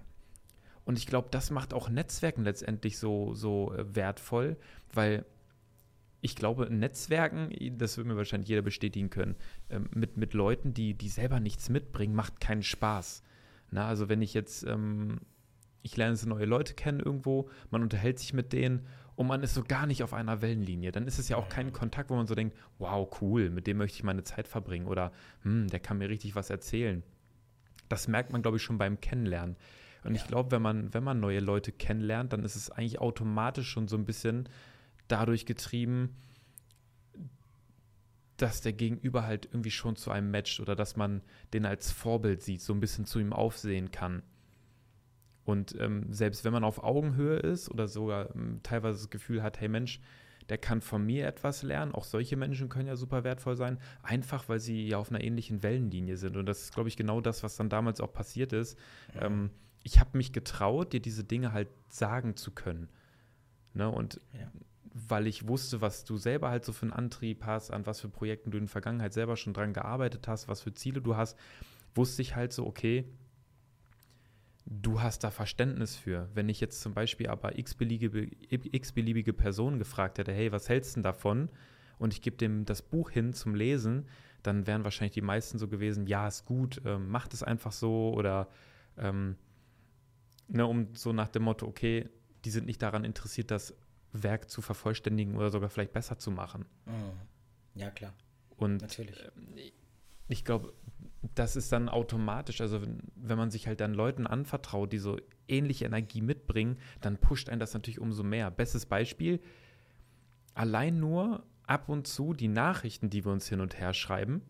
Und 0.85 0.99
ich 0.99 1.07
glaube, 1.07 1.29
das 1.31 1.49
macht 1.49 1.73
auch 1.73 1.89
Netzwerken 1.89 2.43
letztendlich 2.43 2.99
so, 2.99 3.33
so 3.33 3.73
äh, 3.73 3.95
wertvoll, 3.95 4.55
weil 4.93 5.25
ich 6.25 6.35
glaube, 6.35 6.73
Netzwerken, 6.73 7.51
das 7.77 7.97
wird 7.97 8.07
mir 8.07 8.17
wahrscheinlich 8.17 8.49
jeder 8.49 8.63
bestätigen 8.63 9.11
können, 9.11 9.35
ähm, 9.69 9.87
mit, 9.93 10.17
mit 10.17 10.33
Leuten, 10.33 10.73
die, 10.73 10.95
die 10.95 11.07
selber 11.07 11.39
nichts 11.39 11.69
mitbringen, 11.69 12.15
macht 12.15 12.39
keinen 12.39 12.63
Spaß. 12.63 13.21
Na, 13.69 13.87
also 13.87 14.09
wenn 14.09 14.23
ich 14.23 14.33
jetzt, 14.33 14.65
ähm, 14.65 15.19
ich 15.83 15.95
lerne 15.95 16.15
so 16.15 16.27
neue 16.27 16.45
Leute 16.45 16.73
kennen 16.73 16.99
irgendwo, 16.99 17.47
man 17.69 17.83
unterhält 17.83 18.17
sich 18.17 18.33
mit 18.33 18.53
denen 18.53 18.87
und 19.15 19.27
man 19.27 19.43
ist 19.43 19.53
so 19.53 19.63
gar 19.63 19.85
nicht 19.85 20.01
auf 20.01 20.15
einer 20.15 20.41
Wellenlinie, 20.41 20.91
dann 20.91 21.05
ist 21.05 21.19
es 21.19 21.29
ja 21.29 21.37
auch 21.37 21.47
kein 21.47 21.71
Kontakt, 21.73 22.09
wo 22.09 22.15
man 22.15 22.25
so 22.25 22.33
denkt, 22.33 22.57
wow, 22.79 23.07
cool, 23.21 23.51
mit 23.51 23.67
dem 23.67 23.77
möchte 23.77 23.97
ich 23.97 24.03
meine 24.03 24.23
Zeit 24.23 24.47
verbringen 24.47 24.87
oder 24.87 25.11
hm, 25.43 25.67
der 25.67 25.79
kann 25.79 25.99
mir 25.99 26.09
richtig 26.09 26.35
was 26.35 26.49
erzählen. 26.49 27.03
Das 27.87 28.07
merkt 28.07 28.31
man, 28.31 28.41
glaube 28.41 28.57
ich, 28.57 28.63
schon 28.63 28.79
beim 28.79 28.99
Kennenlernen. 28.99 29.57
Und 30.03 30.15
ja. 30.15 30.21
ich 30.21 30.27
glaube, 30.27 30.49
wenn 30.49 30.63
man, 30.63 30.91
wenn 30.91 31.03
man 31.03 31.19
neue 31.19 31.39
Leute 31.39 31.71
kennenlernt, 31.71 32.33
dann 32.33 32.43
ist 32.43 32.55
es 32.55 32.71
eigentlich 32.71 32.99
automatisch 32.99 33.69
schon 33.69 33.87
so 33.87 33.95
ein 33.95 34.05
bisschen 34.05 34.49
dadurch 35.07 35.45
getrieben, 35.45 36.15
dass 38.37 38.61
der 38.61 38.73
Gegenüber 38.73 39.25
halt 39.25 39.45
irgendwie 39.45 39.71
schon 39.71 39.95
zu 39.95 40.11
einem 40.11 40.29
matcht 40.31 40.59
oder 40.59 40.75
dass 40.75 40.95
man 40.95 41.21
den 41.53 41.65
als 41.65 41.91
Vorbild 41.91 42.41
sieht, 42.41 42.61
so 42.61 42.73
ein 42.73 42.79
bisschen 42.79 43.05
zu 43.05 43.19
ihm 43.19 43.33
aufsehen 43.33 43.91
kann. 43.91 44.23
Und 45.45 45.79
ähm, 45.79 46.11
selbst 46.11 46.43
wenn 46.43 46.53
man 46.53 46.63
auf 46.63 46.83
Augenhöhe 46.83 47.37
ist 47.37 47.69
oder 47.69 47.87
sogar 47.87 48.35
ähm, 48.35 48.59
teilweise 48.63 48.97
das 48.99 49.09
Gefühl 49.09 49.43
hat, 49.43 49.61
hey 49.61 49.69
Mensch, 49.69 50.01
der 50.49 50.57
kann 50.57 50.81
von 50.81 51.05
mir 51.05 51.27
etwas 51.27 51.63
lernen, 51.63 51.93
auch 51.93 52.03
solche 52.03 52.35
Menschen 52.35 52.69
können 52.69 52.87
ja 52.87 52.95
super 52.95 53.23
wertvoll 53.23 53.55
sein, 53.55 53.79
einfach 54.03 54.47
weil 54.49 54.59
sie 54.59 54.87
ja 54.87 54.97
auf 54.97 55.09
einer 55.09 55.23
ähnlichen 55.23 55.63
Wellenlinie 55.63 56.17
sind. 56.17 56.35
Und 56.37 56.45
das 56.45 56.63
ist, 56.63 56.73
glaube 56.73 56.89
ich, 56.89 56.97
genau 56.97 57.21
das, 57.21 57.41
was 57.41 57.55
dann 57.55 57.69
damals 57.69 58.01
auch 58.01 58.13
passiert 58.13 58.53
ist. 58.53 58.77
Ja. 59.13 59.23
Ähm, 59.23 59.51
ich 59.83 59.99
habe 59.99 60.17
mich 60.17 60.33
getraut, 60.33 60.93
dir 60.93 60.99
diese 60.99 61.23
Dinge 61.23 61.51
halt 61.51 61.69
sagen 61.89 62.35
zu 62.35 62.51
können. 62.51 62.89
Ne? 63.73 63.89
Und 63.89 64.19
ja. 64.33 64.51
Weil 64.97 65.27
ich 65.27 65.45
wusste, 65.45 65.81
was 65.81 66.05
du 66.05 66.15
selber 66.15 66.49
halt 66.49 66.63
so 66.63 66.71
für 66.71 66.83
einen 66.83 66.93
Antrieb 66.93 67.43
hast, 67.45 67.69
an 67.69 67.85
was 67.85 67.99
für 67.99 68.07
Projekten 68.07 68.49
du 68.49 68.57
in 68.57 68.63
der 68.63 68.71
Vergangenheit 68.71 69.11
selber 69.11 69.35
schon 69.35 69.53
dran 69.53 69.73
gearbeitet 69.73 70.29
hast, 70.29 70.47
was 70.47 70.61
für 70.61 70.73
Ziele 70.73 71.01
du 71.01 71.17
hast, 71.17 71.37
wusste 71.93 72.21
ich 72.21 72.37
halt 72.37 72.53
so, 72.53 72.65
okay, 72.65 73.05
du 74.65 75.01
hast 75.01 75.25
da 75.25 75.31
Verständnis 75.31 75.97
für. 75.97 76.29
Wenn 76.33 76.47
ich 76.47 76.61
jetzt 76.61 76.79
zum 76.79 76.93
Beispiel 76.93 77.27
aber 77.27 77.59
x-beliebige, 77.59 78.31
x-beliebige 78.49 79.33
Personen 79.33 79.79
gefragt 79.79 80.17
hätte, 80.17 80.31
hey, 80.31 80.53
was 80.53 80.69
hältst 80.69 80.91
du 80.91 80.95
denn 80.95 81.03
davon? 81.03 81.49
Und 81.99 82.13
ich 82.13 82.21
gebe 82.21 82.37
dem 82.37 82.63
das 82.63 82.81
Buch 82.81 83.09
hin 83.09 83.33
zum 83.33 83.53
Lesen, 83.53 84.05
dann 84.43 84.65
wären 84.65 84.85
wahrscheinlich 84.85 85.13
die 85.13 85.21
meisten 85.21 85.59
so 85.59 85.67
gewesen, 85.67 86.07
ja, 86.07 86.25
ist 86.25 86.45
gut, 86.45 86.81
ähm, 86.85 87.09
macht 87.09 87.33
es 87.33 87.43
einfach 87.43 87.73
so 87.73 88.13
oder 88.13 88.47
ähm, 88.97 89.35
ne, 90.47 90.65
um 90.65 90.95
so 90.95 91.11
nach 91.11 91.27
dem 91.27 91.43
Motto, 91.43 91.67
okay, 91.67 92.09
die 92.45 92.49
sind 92.49 92.65
nicht 92.65 92.81
daran 92.81 93.03
interessiert, 93.03 93.51
das 93.51 93.75
Werk 94.23 94.49
zu 94.49 94.61
vervollständigen 94.61 95.35
oder 95.35 95.49
sogar 95.49 95.69
vielleicht 95.69 95.93
besser 95.93 96.17
zu 96.17 96.31
machen. 96.31 96.65
Mhm. 96.85 97.79
Ja, 97.79 97.89
klar. 97.91 98.13
Und 98.57 98.81
Natürlich. 98.81 99.19
Äh, 99.19 99.71
ich 100.27 100.43
glaube, 100.43 100.73
das 101.35 101.55
ist 101.55 101.71
dann 101.71 101.89
automatisch, 101.89 102.61
also 102.61 102.81
wenn, 102.81 102.99
wenn, 103.15 103.37
man 103.37 103.51
sich 103.51 103.67
halt 103.67 103.79
dann 103.79 103.93
Leuten 103.93 104.27
anvertraut, 104.27 104.91
die 104.91 104.97
so 104.97 105.19
ähnliche 105.47 105.85
Energie 105.85 106.21
mitbringen, 106.21 106.77
dann 107.01 107.17
pusht 107.17 107.49
einen 107.49 107.59
das 107.59 107.73
natürlich 107.73 107.99
umso 107.99 108.23
mehr. 108.23 108.49
Bestes 108.51 108.85
Beispiel, 108.85 109.39
allein 110.53 110.99
nur 110.99 111.45
ab 111.63 111.89
und 111.89 112.07
zu 112.07 112.33
die 112.33 112.47
Nachrichten, 112.47 113.09
die 113.09 113.25
wir 113.25 113.31
uns 113.31 113.47
hin 113.47 113.59
und 113.59 113.77
her 113.79 113.93
schreiben, 113.93 114.41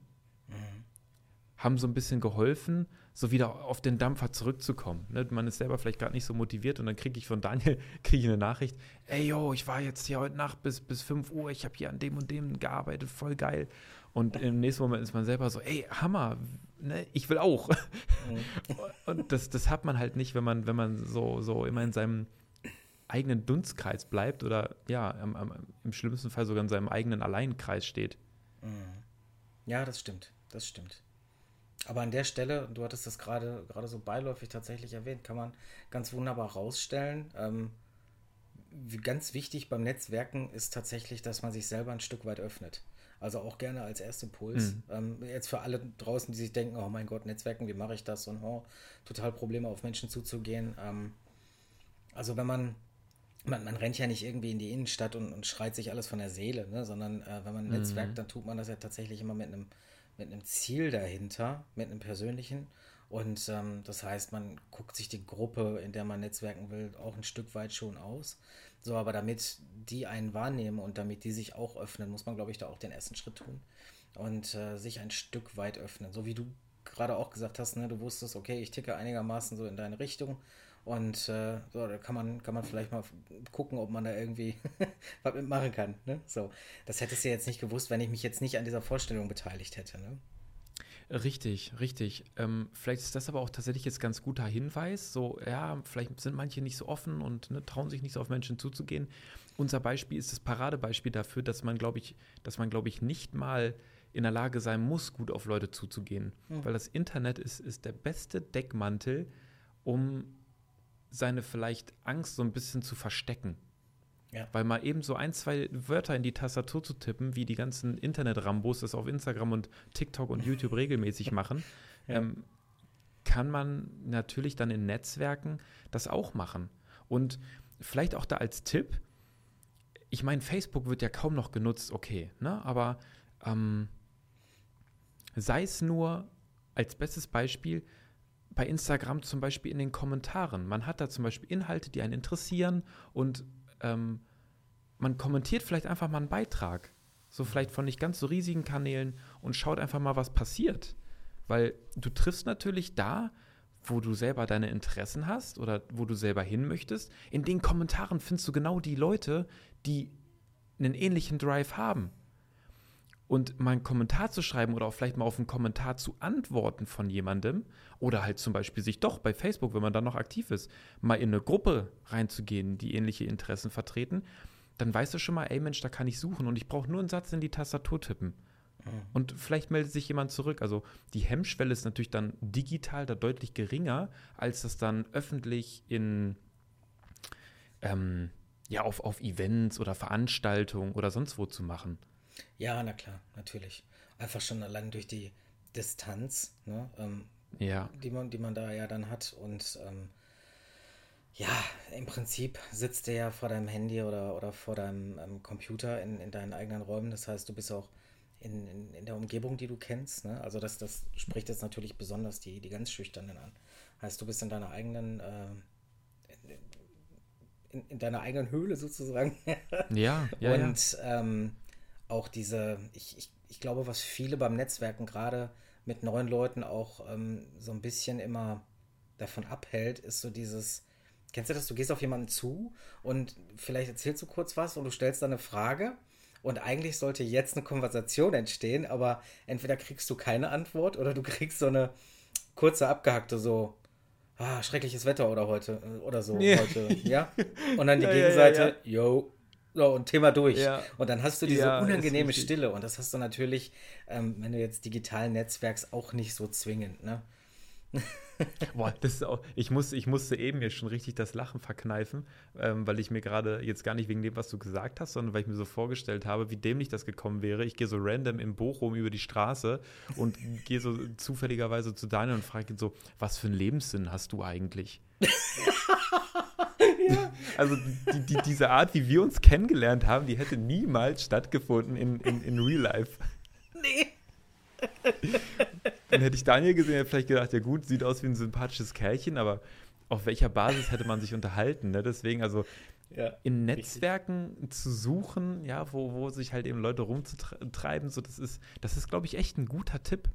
mhm. 0.48 0.84
haben 1.58 1.78
so 1.78 1.88
ein 1.88 1.94
bisschen 1.94 2.22
geholfen, 2.22 2.88
so 3.16 3.32
wieder 3.32 3.64
auf 3.64 3.80
den 3.80 3.98
Dampfer 3.98 4.34
zurückzukommen. 4.34 5.08
Ne? 5.10 5.26
Man 5.32 5.48
ist 5.48 5.58
selber 5.58 5.78
vielleicht 5.78 6.00
gerade 6.00 6.12
nicht 6.12 6.26
so 6.26 6.34
motiviert 6.34 6.82
und 6.82 6.86
dann 6.86 6.98
kriege 6.98 7.18
ich 7.18 7.26
von 7.26 7.40
Daniel 7.40 7.80
krieg 8.04 8.20
ich 8.20 8.26
eine 8.28 8.38
Nachricht, 8.38 8.78
ey 9.06 9.26
yo, 9.26 9.54
ich 9.54 9.66
war 9.68 9.80
jetzt 9.80 10.06
hier 10.06 10.20
heute 10.20 10.36
Nacht 10.36 10.62
bis, 10.62 10.82
bis 10.82 11.02
5 11.02 11.32
Uhr, 11.32 11.50
ich 11.50 11.64
habe 11.64 11.74
hier 11.78 11.90
an 11.90 11.98
dem 11.98 12.18
und 12.18 12.30
dem 12.30 12.60
gearbeitet, 12.60 13.10
voll 13.10 13.36
geil. 13.36 13.70
Und 14.12 14.36
im 14.36 14.60
nächsten 14.60 14.84
Moment 14.84 15.02
ist 15.02 15.14
man 15.14 15.26
selber 15.26 15.50
so, 15.50 15.62
ey, 15.62 15.86
Hammer, 15.90 16.38
ne, 16.80 17.08
ich 17.14 17.30
will 17.30 17.38
auch. 17.38 17.70
Mhm. 17.70 18.76
und 19.06 19.32
das, 19.32 19.50
das 19.50 19.70
hat 19.70 19.86
man 19.86 19.98
halt 19.98 20.18
nicht, 20.18 20.36
wenn 20.36 20.44
man, 20.44 20.68
wenn 20.68 20.76
man 20.76 20.98
so, 20.98 21.42
so 21.42 21.66
immer 21.66 21.84
in 21.84 21.94
seinem 21.94 22.28
eigenen 23.08 23.46
Dunstkreis 23.46 24.06
bleibt 24.06 24.44
oder 24.44 24.76
ja, 24.90 25.14
am, 25.22 25.36
am, 25.36 25.54
im 25.84 25.94
schlimmsten 25.94 26.30
Fall 26.30 26.46
sogar 26.46 26.64
in 26.64 26.70
seinem 26.70 26.90
eigenen 26.90 27.22
Alleinkreis 27.22 27.86
steht. 27.86 28.18
Mhm. 28.62 29.04
Ja, 29.66 29.86
das 29.86 30.00
stimmt. 30.00 30.34
Das 30.50 30.68
stimmt. 30.68 31.02
Aber 31.88 32.02
an 32.02 32.12
der 32.12 32.24
Stelle, 32.24 32.68
du 32.74 32.84
hattest 32.84 33.06
das 33.06 33.18
gerade 33.18 33.66
gerade 33.68 33.88
so 33.88 34.00
beiläufig 34.00 34.50
tatsächlich 34.50 34.94
erwähnt, 34.94 35.24
kann 35.24 35.36
man 35.36 35.54
ganz 35.92 36.14
wunderbar 36.14 36.54
rausstellen. 36.54 37.32
Ähm, 37.38 37.72
ganz 39.04 39.34
wichtig 39.34 39.70
beim 39.70 39.84
Netzwerken 39.84 40.50
ist 40.52 40.74
tatsächlich, 40.74 41.22
dass 41.22 41.42
man 41.42 41.52
sich 41.52 41.68
selber 41.68 41.92
ein 41.92 42.00
Stück 42.00 42.26
weit 42.26 42.40
öffnet. 42.40 42.82
Also 43.20 43.40
auch 43.40 43.58
gerne 43.58 43.84
als 43.84 44.02
Erstimpuls. 44.02 44.74
Mhm. 44.74 44.84
Ähm, 44.90 45.24
jetzt 45.24 45.48
für 45.48 45.62
alle 45.62 45.82
draußen, 45.98 46.32
die 46.32 46.38
sich 46.38 46.52
denken, 46.52 46.76
oh 46.76 46.90
mein 46.90 47.06
Gott, 47.06 47.26
Netzwerken, 47.26 47.68
wie 47.68 47.74
mache 47.74 47.94
ich 47.94 48.04
das? 48.04 48.28
Und 48.28 48.44
oh, 48.44 48.66
total 49.06 49.32
Probleme 49.32 49.68
auf 49.68 49.84
Menschen 49.84 50.10
zuzugehen. 50.10 50.76
Ähm, 50.80 51.14
also 52.14 52.36
wenn 52.38 52.46
man, 52.46 52.76
man, 53.46 53.64
man 53.64 53.76
rennt 53.76 53.98
ja 53.98 54.08
nicht 54.08 54.24
irgendwie 54.24 54.52
in 54.52 54.60
die 54.60 54.72
Innenstadt 54.72 55.16
und, 55.16 55.32
und 55.32 55.46
schreit 55.46 55.76
sich 55.76 55.92
alles 55.92 56.08
von 56.08 56.20
der 56.20 56.30
Seele, 56.30 56.68
ne? 56.68 56.86
sondern 56.86 57.22
äh, 57.24 57.42
wenn 57.46 57.54
man 57.54 57.66
mhm. 57.66 57.72
netzwerkt, 57.72 58.18
dann 58.18 58.28
tut 58.28 58.46
man 58.46 58.58
das 58.58 58.68
ja 58.68 58.76
tatsächlich 58.76 59.22
immer 59.22 59.34
mit 59.34 59.48
einem 59.48 59.68
mit 60.18 60.32
einem 60.32 60.44
Ziel 60.44 60.92
dahinter, 60.92 61.66
mit 61.76 61.90
einem 61.90 62.00
persönlichen. 62.00 62.68
Und 63.10 63.48
ähm, 63.50 63.84
das 63.84 64.04
heißt, 64.04 64.32
man 64.32 64.60
guckt 64.72 64.96
sich 64.96 65.10
die 65.10 65.26
Gruppe, 65.26 65.80
in 65.84 65.92
der 65.92 66.06
man 66.06 66.20
netzwerken 66.20 66.70
will, 66.70 66.92
auch 66.98 67.16
ein 67.16 67.24
Stück 67.24 67.54
weit 67.54 67.72
schon 67.72 67.98
aus. 67.98 68.40
So, 68.82 68.96
aber 68.96 69.14
damit 69.14 69.58
die 69.90 70.08
einen 70.08 70.34
wahrnehmen 70.34 70.80
und 70.80 70.98
damit 70.98 71.24
die 71.24 71.32
sich 71.32 71.56
auch 71.56 71.78
öffnen, 71.78 72.10
muss 72.10 72.26
man, 72.26 72.36
glaube 72.36 72.52
ich, 72.52 72.58
da 72.58 72.68
auch 72.68 72.80
den 72.80 72.92
ersten 72.92 73.16
Schritt 73.16 73.36
tun 73.36 73.62
und 74.16 74.54
äh, 74.56 74.78
sich 74.78 75.00
ein 75.00 75.12
Stück 75.12 75.58
weit 75.58 75.78
öffnen. 75.78 76.12
So 76.12 76.26
wie 76.26 76.34
du 76.34 76.48
gerade 76.84 77.18
auch 77.18 77.30
gesagt 77.30 77.60
hast, 77.60 77.76
ne, 77.76 77.88
du 77.88 78.00
wusstest, 78.00 78.36
okay, 78.36 78.62
ich 78.62 78.72
ticke 78.72 78.96
einigermaßen 78.96 79.58
so 79.58 79.66
in 79.66 79.78
deine 79.78 80.00
Richtung 80.00 80.38
und 80.86 81.30
äh, 81.30 81.58
so, 81.74 81.88
da 81.88 81.98
kann 81.98 82.14
man, 82.14 82.44
kann 82.44 82.54
man 82.54 82.64
vielleicht 82.64 82.92
mal 82.92 83.04
gucken, 83.52 83.80
ob 83.80 83.90
man 83.90 84.04
da 84.04 84.16
irgendwie 84.16 84.54
was 85.24 85.34
mitmachen 85.34 85.72
kann. 85.72 85.96
Ne? 86.06 86.22
So, 86.28 86.52
das 86.86 87.02
hättest 87.02 87.26
du 87.26 87.30
jetzt 87.30 87.48
nicht 87.48 87.60
gewusst, 87.60 87.90
wenn 87.90 88.02
ich 88.02 88.10
mich 88.10 88.22
jetzt 88.22 88.40
nicht 88.40 88.58
an 88.60 88.66
dieser 88.66 88.84
Vorstellung 88.84 89.28
beteiligt 89.28 89.78
hätte. 89.78 90.00
Ne? 90.00 90.20
Richtig, 91.10 91.74
richtig. 91.80 92.26
Ähm, 92.38 92.70
vielleicht 92.74 93.02
ist 93.02 93.16
das 93.16 93.30
aber 93.30 93.42
auch 93.42 93.50
tatsächlich 93.50 93.84
jetzt 93.84 94.00
ganz 94.00 94.22
guter 94.22 94.46
Hinweis. 94.46 95.12
So, 95.12 95.40
ja, 95.44 95.82
vielleicht 95.86 96.22
sind 96.22 96.36
manche 96.36 96.62
nicht 96.62 96.78
so 96.78 96.88
offen 96.88 97.22
und 97.22 97.50
ne, 97.50 97.66
trauen 97.66 97.90
sich 97.90 98.04
nicht 98.04 98.14
so 98.14 98.22
auf 98.22 98.30
Menschen 98.30 98.60
zuzugehen. 98.60 99.08
Unser 99.58 99.80
Beispiel 99.80 100.20
ist 100.20 100.32
das 100.32 100.40
Paradebeispiel 100.40 101.12
dafür, 101.12 101.42
dass 101.42 101.64
man, 101.64 101.80
glaube 101.80 101.98
ich, 101.98 102.16
dass 102.44 102.60
man, 102.60 102.70
glaube 102.70 102.90
ich, 102.90 103.02
nicht 103.02 103.34
mal 103.34 103.74
in 104.14 104.22
der 104.22 104.32
Lage 104.32 104.60
sein 104.60 104.82
muss, 104.82 105.14
gut 105.14 105.32
auf 105.32 105.46
Leute 105.46 105.72
zuzugehen. 105.72 106.32
Mhm. 106.50 106.64
Weil 106.64 106.74
das 106.74 106.88
Internet 106.88 107.40
ist, 107.40 107.60
ist 107.60 107.86
der 107.86 107.92
beste 107.92 108.40
Deckmantel, 108.40 109.28
um 109.84 110.26
seine 111.16 111.42
vielleicht 111.42 111.94
Angst 112.04 112.36
so 112.36 112.44
ein 112.44 112.52
bisschen 112.52 112.82
zu 112.82 112.96
verstecken. 112.96 113.58
Ja. 114.32 114.48
Weil 114.52 114.66
mal 114.66 114.86
eben 114.86 115.02
so 115.02 115.16
ein, 115.16 115.32
zwei 115.32 115.70
Wörter 115.72 116.16
in 116.16 116.24
die 116.24 116.34
Tastatur 116.34 116.84
zu 116.84 116.94
tippen, 116.94 117.36
wie 117.36 117.46
die 117.46 117.56
ganzen 117.56 117.98
Internet-Rambos 117.98 118.82
das 118.82 118.94
auf 118.94 119.08
Instagram 119.08 119.54
und 119.54 119.70
TikTok 119.94 120.30
und 120.30 120.46
YouTube 120.46 120.74
regelmäßig 120.76 121.32
machen, 121.32 121.64
ja. 122.08 122.16
ähm, 122.16 122.44
kann 123.24 123.50
man 123.50 123.90
natürlich 124.04 124.56
dann 124.56 124.72
in 124.72 124.86
Netzwerken 124.86 125.60
das 125.90 126.08
auch 126.08 126.34
machen. 126.34 126.70
Und 127.08 127.40
vielleicht 127.80 128.14
auch 128.14 128.26
da 128.26 128.38
als 128.38 128.64
Tipp, 128.64 129.00
ich 130.10 130.24
meine, 130.24 130.42
Facebook 130.42 130.86
wird 130.86 131.02
ja 131.02 131.10
kaum 131.10 131.34
noch 131.34 131.52
genutzt, 131.52 131.92
okay, 131.92 132.32
ne? 132.40 132.64
aber 132.66 133.00
ähm, 133.46 133.88
sei 135.36 135.64
es 135.64 135.82
nur 135.82 136.30
als 136.74 136.96
bestes 136.96 137.28
Beispiel, 137.28 137.86
bei 138.56 138.66
Instagram 138.66 139.22
zum 139.22 139.42
Beispiel 139.42 139.72
in 139.72 139.78
den 139.78 139.92
Kommentaren. 139.92 140.66
Man 140.66 140.86
hat 140.86 141.02
da 141.02 141.10
zum 141.10 141.24
Beispiel 141.24 141.52
Inhalte, 141.52 141.90
die 141.90 142.02
einen 142.02 142.14
interessieren 142.14 142.84
und 143.14 143.44
ähm, 143.82 144.22
man 144.98 145.18
kommentiert 145.18 145.62
vielleicht 145.62 145.86
einfach 145.86 146.10
mal 146.10 146.20
einen 146.20 146.30
Beitrag. 146.30 146.92
So 147.30 147.44
vielleicht 147.44 147.72
von 147.72 147.86
nicht 147.86 148.00
ganz 148.00 148.20
so 148.20 148.28
riesigen 148.28 148.64
Kanälen 148.64 149.18
und 149.42 149.56
schaut 149.56 149.80
einfach 149.80 150.00
mal, 150.00 150.16
was 150.16 150.34
passiert. 150.34 150.96
Weil 151.48 151.76
du 151.96 152.10
triffst 152.10 152.46
natürlich 152.46 152.96
da, 152.96 153.32
wo 153.84 154.00
du 154.00 154.14
selber 154.14 154.46
deine 154.46 154.70
Interessen 154.70 155.28
hast 155.28 155.60
oder 155.60 155.84
wo 155.94 156.06
du 156.06 156.16
selber 156.16 156.42
hin 156.42 156.68
möchtest. 156.68 157.12
In 157.30 157.44
den 157.44 157.62
Kommentaren 157.62 158.20
findest 158.20 158.48
du 158.48 158.52
genau 158.52 158.80
die 158.80 158.96
Leute, 158.96 159.48
die 159.86 160.12
einen 160.80 160.94
ähnlichen 160.94 161.38
Drive 161.38 161.78
haben. 161.78 162.12
Und 163.28 163.60
mal 163.60 163.72
einen 163.72 163.84
Kommentar 163.84 164.30
zu 164.30 164.44
schreiben 164.44 164.76
oder 164.76 164.86
auch 164.86 164.94
vielleicht 164.94 165.18
mal 165.18 165.26
auf 165.26 165.38
einen 165.40 165.48
Kommentar 165.48 165.98
zu 165.98 166.16
antworten 166.20 166.86
von 166.86 167.10
jemandem 167.10 167.66
oder 168.00 168.24
halt 168.24 168.38
zum 168.38 168.54
Beispiel 168.54 168.84
sich 168.84 169.00
doch 169.00 169.18
bei 169.18 169.34
Facebook, 169.34 169.74
wenn 169.74 169.82
man 169.82 169.94
da 169.94 170.02
noch 170.02 170.16
aktiv 170.16 170.52
ist, 170.52 170.70
mal 171.02 171.16
in 171.16 171.30
eine 171.30 171.42
Gruppe 171.42 171.92
reinzugehen, 172.06 172.78
die 172.78 172.94
ähnliche 172.94 173.24
Interessen 173.24 173.72
vertreten, 173.72 174.24
dann 174.78 174.94
weißt 174.94 175.14
du 175.14 175.18
schon 175.18 175.36
mal, 175.36 175.46
ey 175.46 175.60
Mensch, 175.60 175.82
da 175.82 175.90
kann 175.90 176.08
ich 176.08 176.20
suchen 176.20 176.46
und 176.48 176.56
ich 176.56 176.68
brauche 176.68 176.90
nur 176.90 177.00
einen 177.00 177.10
Satz 177.10 177.34
in 177.34 177.42
die 177.42 177.50
Tastatur 177.50 178.00
tippen. 178.00 178.36
Mhm. 178.86 178.92
Und 179.14 179.32
vielleicht 179.32 179.72
meldet 179.72 179.92
sich 179.92 180.08
jemand 180.08 180.32
zurück. 180.32 180.62
Also 180.62 180.84
die 181.14 181.20
Hemmschwelle 181.20 181.72
ist 181.72 181.86
natürlich 181.86 182.10
dann 182.10 182.34
digital 182.42 183.06
da 183.06 183.16
deutlich 183.16 183.54
geringer, 183.54 184.10
als 184.38 184.62
das 184.62 184.78
dann 184.78 185.06
öffentlich 185.14 185.84
in 185.88 186.36
ähm, 187.82 188.30
ja, 188.70 188.82
auf, 188.82 189.00
auf 189.00 189.22
Events 189.22 189.80
oder 189.80 189.96
Veranstaltungen 189.96 190.94
oder 190.94 191.12
sonst 191.12 191.38
wo 191.38 191.46
zu 191.46 191.64
machen. 191.64 191.98
Ja, 192.58 192.82
na 192.84 192.94
klar, 192.94 193.20
natürlich. 193.36 193.84
Einfach 194.18 194.42
schon 194.42 194.64
allein 194.64 194.92
durch 194.92 195.08
die 195.08 195.32
Distanz, 195.76 196.54
ne, 196.66 196.90
ähm, 196.98 197.26
ja. 197.60 197.90
die, 198.02 198.10
man, 198.10 198.30
die 198.30 198.38
man 198.38 198.56
da 198.56 198.72
ja 198.72 198.88
dann 198.88 199.10
hat. 199.10 199.36
Und 199.40 199.78
ähm, 199.86 200.10
ja, 201.34 201.50
im 201.92 202.06
Prinzip 202.06 202.60
sitzt 202.72 203.08
der 203.08 203.14
ja 203.16 203.32
vor 203.32 203.50
deinem 203.50 203.68
Handy 203.68 204.02
oder, 204.02 204.36
oder 204.38 204.54
vor 204.54 204.76
deinem 204.76 205.20
ähm, 205.20 205.44
Computer 205.44 206.02
in, 206.02 206.20
in 206.20 206.32
deinen 206.32 206.54
eigenen 206.54 206.82
Räumen. 206.82 207.12
Das 207.12 207.28
heißt, 207.28 207.50
du 207.50 207.54
bist 207.54 207.72
auch 207.72 207.90
in, 208.40 208.68
in, 208.68 208.94
in 208.94 209.06
der 209.06 209.16
Umgebung, 209.16 209.58
die 209.58 209.68
du 209.68 209.76
kennst. 209.76 210.24
Ne? 210.24 210.40
Also 210.42 210.60
das, 210.60 210.78
das 210.78 211.04
spricht 211.16 211.50
jetzt 211.50 211.62
natürlich 211.62 211.98
besonders 211.98 212.40
die, 212.40 212.62
die 212.62 212.70
ganz 212.70 212.90
Schüchternen 212.90 213.38
an. 213.38 213.52
Heißt, 214.02 214.22
du 214.22 214.26
bist 214.26 214.42
in 214.44 214.50
deiner 214.50 214.70
eigenen 214.70 215.20
äh, 215.20 215.48
in, 217.72 217.86
in, 217.90 218.00
deiner 218.00 218.22
eigenen 218.22 218.50
Höhle 218.52 218.78
sozusagen. 218.78 219.36
ja, 219.90 220.30
ja. 220.40 220.54
Und 220.54 220.92
ja. 220.94 221.20
Ähm, 221.20 221.56
auch 222.08 222.28
diese, 222.28 222.80
ich, 222.94 223.18
ich, 223.18 223.30
ich 223.50 223.60
glaube, 223.60 223.88
was 223.88 224.02
viele 224.02 224.38
beim 224.38 224.56
Netzwerken 224.56 225.06
gerade 225.06 225.50
mit 225.86 226.04
neuen 226.04 226.28
Leuten 226.28 226.64
auch 226.64 227.10
ähm, 227.10 227.48
so 227.58 227.72
ein 227.72 227.82
bisschen 227.82 228.20
immer 228.20 228.66
davon 229.18 229.46
abhält, 229.46 230.00
ist 230.00 230.22
so 230.22 230.30
dieses, 230.30 230.86
kennst 231.34 231.50
du 231.50 231.54
das, 231.54 231.68
du 231.68 231.76
gehst 231.76 231.92
auf 231.92 232.02
jemanden 232.02 232.28
zu 232.28 232.74
und 233.04 233.36
vielleicht 233.56 233.90
erzählst 233.90 234.22
du 234.22 234.26
kurz 234.26 234.58
was 234.58 234.78
und 234.78 234.84
du 234.84 234.92
stellst 234.92 235.22
dann 235.22 235.32
eine 235.32 235.38
Frage 235.38 235.94
und 236.42 236.60
eigentlich 236.60 236.98
sollte 236.98 237.24
jetzt 237.24 237.56
eine 237.56 237.64
Konversation 237.64 238.34
entstehen, 238.34 238.86
aber 238.86 239.22
entweder 239.48 239.78
kriegst 239.78 240.10
du 240.10 240.16
keine 240.16 240.50
Antwort 240.50 240.98
oder 240.98 241.14
du 241.14 241.24
kriegst 241.24 241.60
so 241.60 241.68
eine 241.68 241.92
kurze 242.56 242.88
abgehackte 242.88 243.38
so, 243.38 243.78
ah, 244.38 244.62
schreckliches 244.64 245.06
Wetter 245.06 245.30
oder 245.30 245.48
heute 245.48 245.82
oder 246.04 246.22
so 246.22 246.38
yeah. 246.40 246.60
heute, 246.60 246.94
ja? 247.04 247.32
Und 247.78 247.88
dann 247.88 248.00
die 248.00 248.06
ja, 248.06 248.14
Gegenseite, 248.14 248.62
ja, 248.62 248.68
ja, 248.68 248.76
yo, 248.84 249.34
so, 249.76 249.94
und 249.94 250.06
Thema 250.06 250.32
durch. 250.32 250.58
Ja. 250.58 250.82
Und 250.98 251.10
dann 251.10 251.22
hast 251.22 251.42
du 251.42 251.46
diese 251.46 251.62
ja, 251.62 251.80
unangenehme 251.80 252.32
Stille. 252.32 252.72
Und 252.72 252.84
das 252.84 252.98
hast 252.98 253.14
du 253.14 253.18
natürlich, 253.18 253.74
ähm, 254.08 254.36
wenn 254.40 254.54
du 254.54 254.58
jetzt 254.58 254.86
digital 254.86 255.30
netzwerkst, 255.30 255.92
auch 255.92 256.14
nicht 256.14 256.34
so 256.34 256.48
zwingend, 256.48 257.04
ne? 257.04 257.22
Boah, 258.74 258.94
das 259.00 259.14
ist 259.14 259.24
auch, 259.24 259.42
ich 259.56 259.72
musste, 259.72 259.96
ich 259.96 260.08
musste 260.08 260.36
eben 260.36 260.60
mir 260.60 260.70
schon 260.70 260.90
richtig 260.90 261.16
das 261.16 261.34
Lachen 261.34 261.62
verkneifen, 261.62 262.26
ähm, 262.60 262.86
weil 262.86 263.00
ich 263.00 263.12
mir 263.12 263.22
gerade 263.22 263.62
jetzt 263.64 263.84
gar 263.84 263.96
nicht 263.96 264.10
wegen 264.10 264.24
dem, 264.24 264.36
was 264.36 264.50
du 264.50 264.58
gesagt 264.58 265.00
hast, 265.00 265.14
sondern 265.14 265.34
weil 265.34 265.42
ich 265.42 265.48
mir 265.48 265.56
so 265.56 265.66
vorgestellt 265.66 266.26
habe, 266.26 266.50
wie 266.50 266.58
dämlich 266.58 266.90
das 266.90 267.06
gekommen 267.06 267.42
wäre. 267.42 267.64
Ich 267.64 267.76
gehe 267.76 267.88
so 267.88 267.98
random 268.00 268.40
in 268.40 268.56
Bochum 268.56 268.96
über 268.96 269.10
die 269.10 269.20
Straße 269.20 269.80
und 270.16 270.38
gehe 270.66 270.80
so 270.80 270.98
zufälligerweise 271.18 271.96
zu 271.96 272.08
Daniel 272.08 272.36
und 272.36 272.44
frage 272.44 272.74
ihn 272.74 272.78
so, 272.78 272.94
was 273.20 273.38
für 273.38 273.48
einen 273.48 273.56
Lebenssinn 273.56 274.12
hast 274.12 274.34
du 274.34 274.44
eigentlich? 274.44 275.02
ja. 277.10 277.32
Also 277.58 277.76
die, 278.14 278.20
die, 278.22 278.38
diese 278.46 278.70
Art, 278.70 278.94
wie 278.94 279.08
wir 279.08 279.22
uns 279.22 279.42
kennengelernt 279.42 280.06
haben, 280.06 280.26
die 280.26 280.38
hätte 280.38 280.58
niemals 280.58 281.24
stattgefunden 281.24 281.96
in, 281.96 282.20
in, 282.22 282.42
in 282.44 282.60
Real 282.60 282.82
Life. 282.82 283.20
Nee. 283.82 284.08
Dann 286.10 286.22
hätte 286.22 286.36
ich 286.36 286.44
Daniel 286.44 286.74
gesehen, 286.74 286.96
hätte 286.96 287.10
vielleicht 287.10 287.28
gedacht, 287.28 287.54
ja 287.54 287.60
gut, 287.60 287.86
sieht 287.86 288.04
aus 288.04 288.24
wie 288.24 288.28
ein 288.28 288.36
sympathisches 288.36 288.94
Kerlchen, 288.94 289.38
aber 289.38 289.62
auf 290.10 290.26
welcher 290.26 290.50
Basis 290.50 290.92
hätte 290.92 291.08
man 291.08 291.22
sich 291.22 291.34
unterhalten? 291.34 291.92
Ne? 291.92 292.04
Deswegen, 292.04 292.44
also 292.44 292.66
ja, 293.16 293.34
in 293.44 293.66
Netzwerken 293.66 294.52
richtig. 294.52 294.72
zu 294.72 294.92
suchen, 294.92 295.66
ja, 295.66 295.92
wo, 295.94 296.14
wo 296.14 296.30
sich 296.30 296.54
halt 296.54 296.66
eben 296.66 296.80
Leute 296.80 297.04
rumzutreiben, 297.04 298.10
so 298.10 298.22
das 298.22 298.40
ist, 298.40 298.62
das 298.82 298.98
ist, 298.98 299.08
glaube 299.08 299.26
ich, 299.26 299.38
echt 299.38 299.58
ein 299.58 299.68
guter 299.68 300.04
Tipp, 300.04 300.30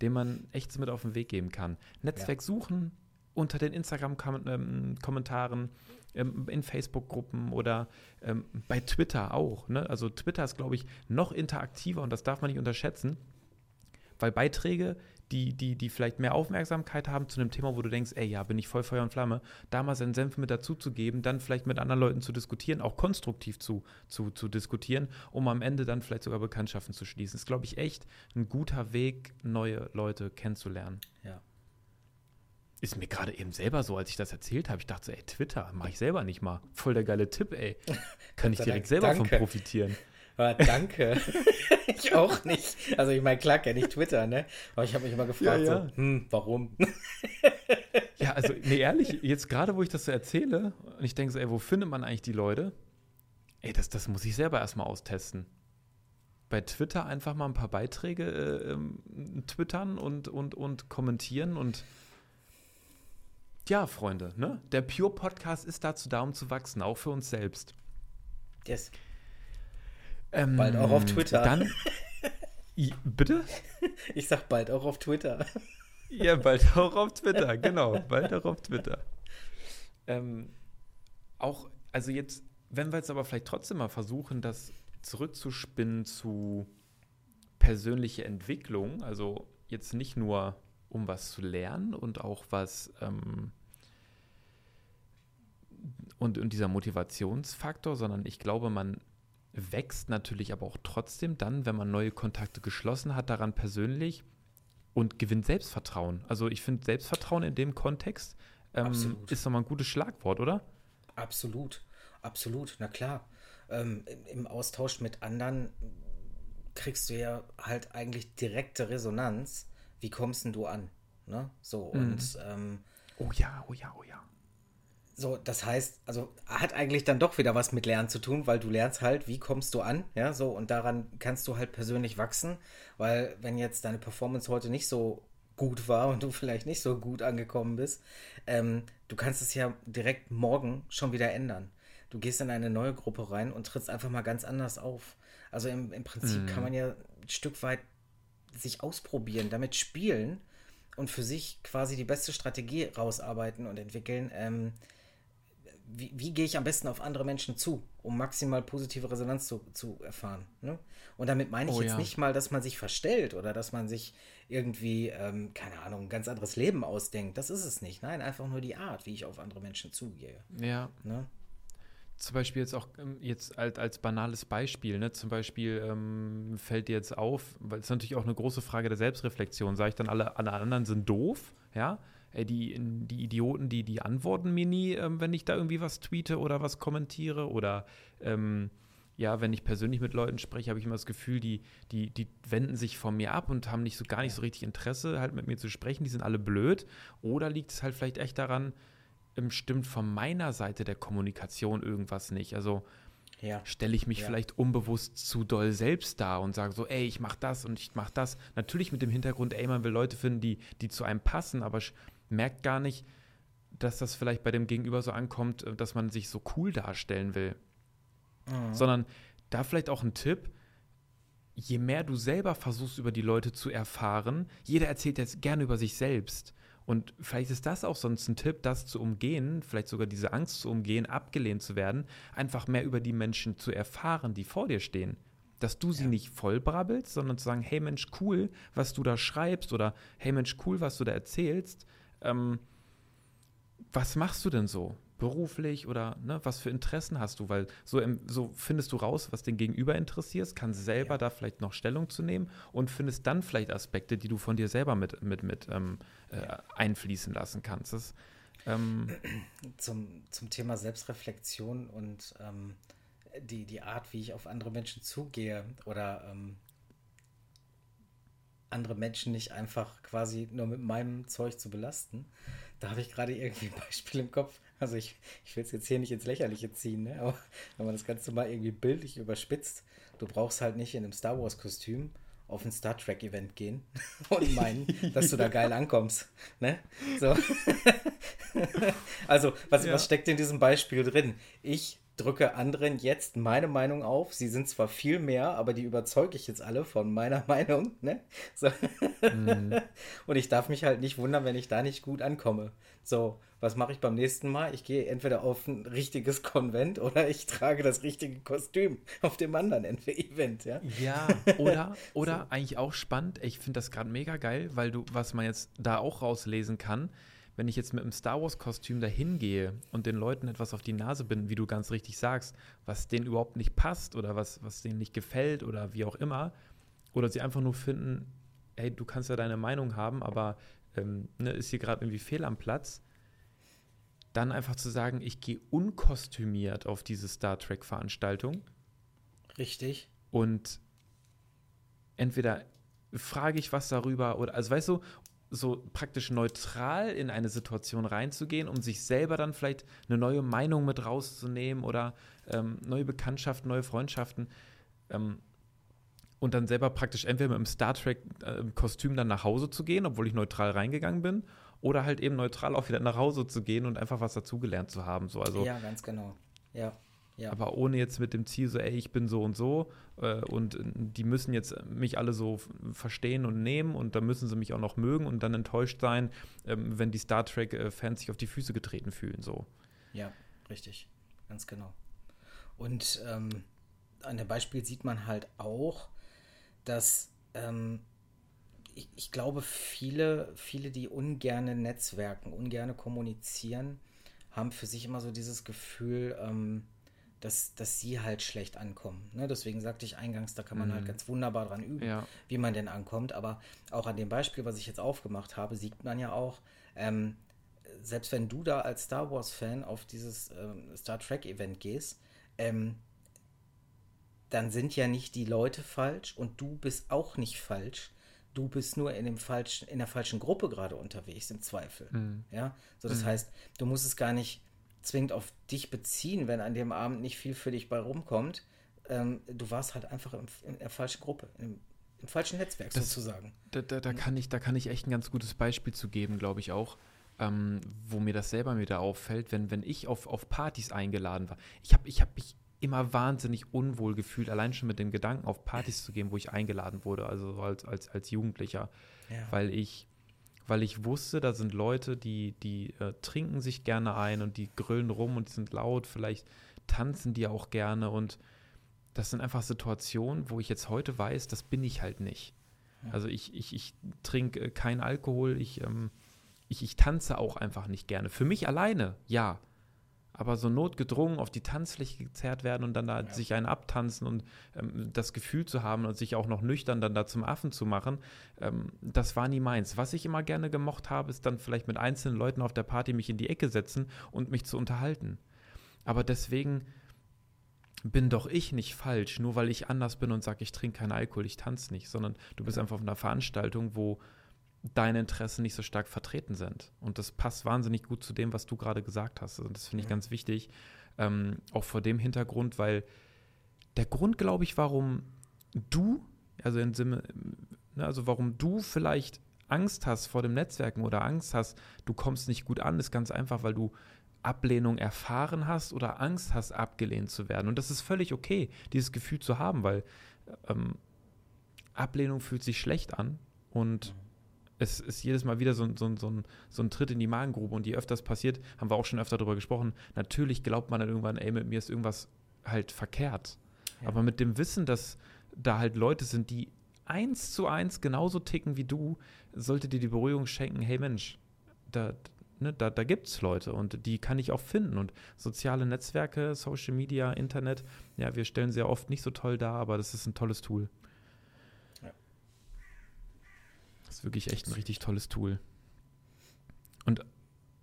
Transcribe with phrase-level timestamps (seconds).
[0.00, 1.76] den man echt mit auf den Weg geben kann.
[2.02, 2.44] Netzwerk ja.
[2.44, 2.92] suchen
[3.34, 5.68] unter den Instagram-Kommentaren,
[6.14, 7.88] ähm, in Facebook-Gruppen oder
[8.22, 9.68] ähm, bei Twitter auch.
[9.68, 9.88] Ne?
[9.88, 13.16] Also Twitter ist, glaube ich, noch interaktiver und das darf man nicht unterschätzen
[14.20, 14.96] weil Beiträge,
[15.32, 18.42] die, die, die vielleicht mehr Aufmerksamkeit haben zu einem Thema, wo du denkst, ey, ja,
[18.42, 19.40] bin ich voll Feuer und Flamme,
[19.70, 22.80] da mal seinen Senf mit dazu zu geben, dann vielleicht mit anderen Leuten zu diskutieren,
[22.80, 27.34] auch konstruktiv zu, zu, zu diskutieren, um am Ende dann vielleicht sogar Bekanntschaften zu schließen.
[27.34, 31.00] Das ist, glaube ich, echt ein guter Weg, neue Leute kennenzulernen.
[31.22, 31.40] Ja.
[32.82, 35.22] Ist mir gerade eben selber so, als ich das erzählt habe, ich dachte so, ey,
[35.24, 36.62] Twitter, mache ich selber nicht mal.
[36.72, 37.76] Voll der geile Tipp, ey.
[38.36, 39.28] Kann ich direkt selber Danke.
[39.28, 39.96] von profitieren.
[40.40, 41.20] Aber danke.
[41.86, 42.74] ich auch nicht.
[42.96, 44.46] Also ich meine, klar kenne ich Twitter, ne?
[44.74, 45.88] Aber ich habe mich immer gefragt, ja, ja.
[45.88, 46.74] so, hm, warum?
[48.16, 51.38] ja, also nee, ehrlich, jetzt gerade, wo ich das so erzähle, und ich denke so,
[51.38, 52.72] ey, wo findet man eigentlich die Leute?
[53.60, 55.44] Ey, das, das muss ich selber erstmal austesten.
[56.48, 61.84] Bei Twitter einfach mal ein paar Beiträge äh, ähm, twittern und, und, und kommentieren und
[63.70, 64.60] ja, Freunde, ne?
[64.72, 67.74] Der Pure Podcast ist dazu da, um zu wachsen, auch für uns selbst.
[68.66, 68.90] Yes.
[70.32, 71.42] Ähm, bald auch auf Twitter.
[71.42, 71.70] Dann.
[73.04, 73.44] bitte?
[74.14, 75.46] Ich sag bald auch auf Twitter.
[76.08, 78.00] Ja, bald auch auf Twitter, genau.
[78.00, 79.04] Bald auch auf Twitter.
[80.08, 80.50] Ähm,
[81.38, 84.72] auch, also jetzt, wenn wir jetzt aber vielleicht trotzdem mal versuchen, das
[85.02, 86.66] zurückzuspinnen zu
[87.60, 90.56] persönliche Entwicklung, also jetzt nicht nur
[90.88, 93.52] um was zu lernen und auch was ähm,
[96.20, 99.00] und, und dieser Motivationsfaktor, sondern ich glaube, man
[99.52, 104.22] wächst natürlich aber auch trotzdem dann, wenn man neue Kontakte geschlossen hat, daran persönlich
[104.94, 106.24] und gewinnt Selbstvertrauen.
[106.28, 108.36] Also ich finde Selbstvertrauen in dem Kontext
[108.74, 110.60] ähm, ist nochmal ein gutes Schlagwort, oder?
[111.16, 111.82] Absolut,
[112.22, 113.26] absolut, na klar.
[113.68, 115.70] Ähm, Im Austausch mit anderen
[116.74, 119.68] kriegst du ja halt eigentlich direkte Resonanz.
[119.98, 120.90] Wie kommst denn du an?
[121.26, 121.50] Ne?
[121.60, 122.00] So, mhm.
[122.00, 122.78] und ähm,
[123.20, 124.22] Oh ja, oh ja, oh ja.
[125.20, 128.58] So, das heißt, also hat eigentlich dann doch wieder was mit Lernen zu tun, weil
[128.58, 132.16] du lernst halt, wie kommst du an, ja, so und daran kannst du halt persönlich
[132.16, 132.56] wachsen,
[132.96, 135.22] weil wenn jetzt deine Performance heute nicht so
[135.58, 138.02] gut war und du vielleicht nicht so gut angekommen bist,
[138.46, 141.70] ähm, du kannst es ja direkt morgen schon wieder ändern.
[142.08, 145.16] Du gehst in eine neue Gruppe rein und trittst einfach mal ganz anders auf.
[145.50, 146.46] Also im, im Prinzip mm.
[146.46, 147.80] kann man ja ein Stück weit
[148.56, 150.40] sich ausprobieren, damit spielen
[150.96, 154.30] und für sich quasi die beste Strategie rausarbeiten und entwickeln.
[154.32, 154.72] Ähm,
[155.92, 159.60] wie, wie gehe ich am besten auf andere Menschen zu, um maximal positive Resonanz zu,
[159.72, 160.46] zu erfahren.
[160.62, 160.78] Ne?
[161.16, 161.98] Und damit meine ich oh, jetzt ja.
[161.98, 164.14] nicht mal, dass man sich verstellt oder dass man sich
[164.48, 167.38] irgendwie, ähm, keine Ahnung, ein ganz anderes Leben ausdenkt.
[167.38, 168.02] Das ist es nicht.
[168.02, 170.42] Nein, einfach nur die Art, wie ich auf andere Menschen zugehe.
[170.60, 170.90] Ja.
[171.04, 171.26] Ne?
[172.16, 175.10] Zum Beispiel jetzt auch ähm, jetzt als, als banales Beispiel, ne?
[175.10, 178.98] Zum Beispiel ähm, fällt dir jetzt auf, weil es natürlich auch eine große Frage der
[178.98, 179.74] Selbstreflexion.
[179.74, 181.98] Sage ich dann, alle, alle anderen sind doof, ja?
[182.32, 186.00] Äh, die, die Idioten, die, die antworten mir nie, ähm, wenn ich da irgendwie was
[186.00, 187.86] tweete oder was kommentiere oder
[188.20, 188.70] ähm,
[189.20, 191.60] ja, wenn ich persönlich mit Leuten spreche, habe ich immer das Gefühl, die,
[191.92, 194.62] die, die wenden sich von mir ab und haben nicht so gar nicht so richtig
[194.62, 196.86] Interesse, halt mit mir zu sprechen, die sind alle blöd.
[197.20, 198.72] Oder liegt es halt vielleicht echt daran,
[199.36, 202.54] ähm, stimmt von meiner Seite der Kommunikation irgendwas nicht?
[202.54, 202.82] Also
[203.40, 203.60] ja.
[203.64, 204.26] stelle ich mich ja.
[204.26, 207.94] vielleicht unbewusst zu doll selbst dar und sage so, ey, ich mach das und ich
[207.94, 208.38] mach das.
[208.56, 211.80] Natürlich mit dem Hintergrund, ey, man will Leute finden, die, die zu einem passen, aber
[212.30, 213.06] merkt gar nicht,
[213.78, 217.34] dass das vielleicht bei dem Gegenüber so ankommt, äh, dass man sich so cool darstellen
[217.34, 217.56] will.
[218.46, 218.74] Mhm.
[218.74, 219.06] Sondern
[219.50, 220.50] da vielleicht auch ein Tipp,
[221.54, 225.76] je mehr du selber versuchst, über die Leute zu erfahren, jeder erzählt jetzt gerne über
[225.76, 226.54] sich selbst.
[226.86, 230.60] Und vielleicht ist das auch sonst ein Tipp, das zu umgehen, vielleicht sogar diese Angst
[230.60, 234.80] zu umgehen, abgelehnt zu werden, einfach mehr über die Menschen zu erfahren, die vor dir
[234.80, 235.16] stehen.
[235.58, 236.08] Dass du sie ja.
[236.08, 240.56] nicht vollbrabbelst, sondern zu sagen, hey Mensch, cool, was du da schreibst oder hey Mensch,
[240.64, 241.86] cool, was du da erzählst
[242.22, 242.58] ähm,
[243.92, 244.96] was machst du denn so?
[245.20, 247.48] beruflich oder ne, was für Interessen hast du?
[247.48, 251.18] Weil so, so findest du raus, was den Gegenüber interessiert, kannst selber ja.
[251.18, 254.66] da vielleicht noch Stellung zu nehmen und findest dann vielleicht Aspekte, die du von dir
[254.66, 255.98] selber mit, mit, mit ähm,
[256.30, 257.92] äh, einfließen lassen kannst.
[257.92, 258.14] Das,
[258.66, 259.08] ähm
[259.76, 262.74] zum, zum Thema Selbstreflexion und ähm,
[263.40, 266.56] die, die Art, wie ich auf andere Menschen zugehe oder ähm,
[268.70, 272.26] andere Menschen nicht einfach quasi nur mit meinem Zeug zu belasten.
[272.78, 274.58] Da habe ich gerade irgendwie ein Beispiel im Kopf.
[274.78, 277.20] Also ich, ich will es jetzt hier nicht ins Lächerliche ziehen, ne?
[277.20, 277.38] aber
[277.76, 279.84] wenn man das Ganze mal irgendwie bildlich überspitzt,
[280.18, 282.10] du brauchst halt nicht in einem Star Wars-Kostüm
[282.48, 283.82] auf ein Star Trek-Event gehen
[284.28, 286.28] und meinen, dass du da geil ankommst.
[286.58, 286.78] Ne?
[287.20, 287.36] So.
[289.28, 289.92] also, was, ja.
[289.92, 291.34] was steckt in diesem Beispiel drin?
[291.62, 294.34] Ich drücke anderen jetzt meine Meinung auf.
[294.34, 297.92] Sie sind zwar viel mehr, aber die überzeuge ich jetzt alle von meiner Meinung.
[298.00, 298.20] Ne?
[298.54, 298.68] So.
[299.22, 299.80] Mhm.
[300.26, 302.72] Und ich darf mich halt nicht wundern, wenn ich da nicht gut ankomme.
[303.02, 304.74] So, was mache ich beim nächsten Mal?
[304.74, 309.54] Ich gehe entweder auf ein richtiges Konvent oder ich trage das richtige Kostüm auf dem
[309.54, 310.64] anderen Event.
[310.64, 311.28] Ja, ja
[311.58, 312.54] oder, oder so.
[312.54, 313.38] eigentlich auch spannend.
[313.42, 317.10] Ich finde das gerade mega geil, weil du, was man jetzt da auch rauslesen kann,
[317.60, 320.94] wenn ich jetzt mit einem Star Wars-Kostüm dahin gehe und den Leuten etwas auf die
[320.94, 324.80] Nase bin, wie du ganz richtig sagst, was denen überhaupt nicht passt oder was, was
[324.80, 326.54] denen nicht gefällt oder wie auch immer,
[327.12, 328.32] oder sie einfach nur finden,
[328.78, 330.56] hey, du kannst ja deine Meinung haben, aber
[330.96, 333.02] ähm, ne, ist hier gerade irgendwie fehl am Platz,
[334.32, 338.62] dann einfach zu sagen, ich gehe unkostümiert auf diese Star Trek-Veranstaltung.
[339.58, 340.08] Richtig.
[340.30, 340.80] Und
[342.16, 342.64] entweder
[343.12, 345.00] frage ich was darüber oder, also weißt du,
[345.50, 350.84] so praktisch neutral in eine Situation reinzugehen, um sich selber dann vielleicht eine neue Meinung
[350.84, 352.14] mit rauszunehmen oder
[352.46, 354.48] ähm, neue Bekanntschaften, neue Freundschaften.
[355.10, 355.40] Ähm,
[356.38, 360.06] und dann selber praktisch entweder mit einem Star Trek-Kostüm äh, dann nach Hause zu gehen,
[360.06, 361.44] obwohl ich neutral reingegangen bin,
[361.82, 365.04] oder halt eben neutral auch wieder nach Hause zu gehen und einfach was dazugelernt zu
[365.04, 365.28] haben.
[365.28, 366.34] So, also, ja, ganz genau.
[366.72, 366.96] Ja.
[367.40, 367.52] Ja.
[367.52, 370.78] Aber ohne jetzt mit dem Ziel, so, ey, ich bin so und so äh, und
[370.84, 372.60] die müssen jetzt mich alle so
[372.92, 376.30] verstehen und nehmen und dann müssen sie mich auch noch mögen und dann enttäuscht sein,
[376.66, 379.40] ähm, wenn die Star Trek-Fans sich auf die Füße getreten fühlen.
[379.40, 379.66] So.
[380.12, 380.32] Ja,
[380.68, 381.08] richtig.
[381.48, 381.94] Ganz genau.
[382.76, 383.64] Und ähm,
[384.22, 386.08] an dem Beispiel sieht man halt auch,
[386.84, 388.00] dass ähm,
[388.94, 393.98] ich, ich, glaube, viele, viele, die ungerne netzwerken, ungerne kommunizieren,
[394.50, 396.84] haben für sich immer so dieses Gefühl, ähm,
[397.40, 399.30] dass, dass sie halt schlecht ankommen.
[399.32, 399.48] Ne?
[399.48, 401.06] Deswegen sagte ich eingangs, da kann man halt mhm.
[401.06, 402.26] halt ganz wunderbar dran üben, ja.
[402.48, 403.32] wie man denn ankommt.
[403.32, 406.60] Aber auch an dem Beispiel, was ich jetzt aufgemacht habe, sieht man ja auch,
[406.96, 407.36] ähm,
[408.02, 412.20] selbst wenn du da als Star Wars-Fan auf dieses ähm, Star Trek-Event gehst,
[412.58, 412.96] ähm,
[414.50, 418.10] dann sind ja nicht die Leute falsch und du bist auch nicht falsch.
[418.52, 422.08] Du bist nur in, dem falschen, in der falschen Gruppe gerade unterwegs, im Zweifel.
[422.10, 422.44] Mhm.
[422.50, 423.26] Ja, so das mhm.
[423.26, 424.60] heißt, du musst es gar nicht
[425.02, 428.64] zwingend auf dich beziehen, wenn an dem Abend nicht viel für dich bei rumkommt.
[429.08, 431.80] Ähm, du warst halt einfach im, in der falschen Gruppe, im,
[432.20, 433.52] im falschen Netzwerk das, sozusagen.
[433.70, 436.38] Da, da, da, kann ich, da kann ich echt ein ganz gutes Beispiel zu geben,
[436.38, 436.98] glaube ich auch.
[437.38, 441.56] Ähm, wo mir das selber wieder auffällt, wenn, wenn ich auf, auf Partys eingeladen war.
[441.82, 445.64] Ich habe ich hab mich immer wahnsinnig unwohl gefühlt, allein schon mit dem Gedanken, auf
[445.64, 448.90] Partys zu gehen, wo ich eingeladen wurde, also als, als, als Jugendlicher.
[449.30, 449.46] Ja.
[449.50, 450.06] Weil ich
[450.70, 454.70] weil ich wusste, da sind Leute, die, die äh, trinken sich gerne ein und die
[454.76, 456.46] grüllen rum und die sind laut, vielleicht
[456.86, 458.38] tanzen die auch gerne und
[459.12, 462.54] das sind einfach Situationen, wo ich jetzt heute weiß, das bin ich halt nicht.
[463.04, 463.10] Ja.
[463.10, 466.12] Also ich, ich, ich trinke äh, keinen Alkohol, ich, ähm,
[466.68, 468.28] ich, ich tanze auch einfach nicht gerne.
[468.28, 469.58] Für mich alleine, ja
[470.40, 473.26] aber so notgedrungen auf die Tanzfläche gezerrt werden und dann da ja.
[473.26, 474.42] sich einen abtanzen und
[474.74, 477.84] ähm, das Gefühl zu haben und sich auch noch nüchtern dann da zum Affen zu
[477.84, 478.16] machen,
[478.58, 479.98] ähm, das war nie meins.
[479.98, 483.12] Was ich immer gerne gemocht habe, ist dann vielleicht mit einzelnen Leuten auf der Party
[483.12, 485.36] mich in die Ecke setzen und mich zu unterhalten.
[486.06, 486.86] Aber deswegen
[488.02, 491.12] bin doch ich nicht falsch, nur weil ich anders bin und sage, ich trinke keinen
[491.12, 494.18] Alkohol, ich tanze nicht, sondern du bist einfach auf einer Veranstaltung, wo
[494.82, 496.92] deine Interessen nicht so stark vertreten sind.
[497.00, 499.58] Und das passt wahnsinnig gut zu dem, was du gerade gesagt hast.
[499.60, 500.10] Und das finde ich ja.
[500.10, 500.70] ganz wichtig,
[501.18, 503.04] ähm, auch vor dem Hintergrund, weil
[503.96, 505.22] der Grund, glaube ich, warum
[505.90, 506.24] du,
[506.62, 507.22] also in Sinne,
[507.94, 512.48] ne, also warum du vielleicht Angst hast vor dem Netzwerken oder Angst hast, du kommst
[512.48, 513.92] nicht gut an, ist ganz einfach, weil du
[514.42, 517.68] Ablehnung erfahren hast oder Angst hast, abgelehnt zu werden.
[517.68, 520.02] Und das ist völlig okay, dieses Gefühl zu haben, weil
[520.68, 520.94] ähm,
[521.92, 523.38] Ablehnung fühlt sich schlecht an
[523.70, 524.29] und mhm
[524.80, 527.74] es ist jedes Mal wieder so, so, so, ein, so ein Tritt in die Magengrube
[527.74, 531.00] und je öfter das passiert, haben wir auch schon öfter darüber gesprochen, natürlich glaubt man
[531.00, 532.28] dann irgendwann, ey, mit mir ist irgendwas
[532.64, 533.58] halt verkehrt.
[534.00, 534.08] Ja.
[534.08, 535.18] Aber mit dem Wissen, dass
[535.56, 536.68] da halt Leute sind, die
[537.04, 539.18] eins zu eins genauso ticken wie du,
[539.52, 541.38] sollte dir die Beruhigung schenken, hey Mensch,
[541.90, 542.14] da,
[542.60, 544.96] ne, da, da gibt es Leute und die kann ich auch finden.
[544.96, 547.84] Und soziale Netzwerke, Social Media, Internet,
[548.16, 550.60] ja, wir stellen sie ja oft nicht so toll dar, aber das ist ein tolles
[550.60, 550.88] Tool.
[552.02, 552.12] Ja.
[554.10, 555.60] Das ist wirklich echt ein richtig tolles Tool.
[557.06, 557.24] Und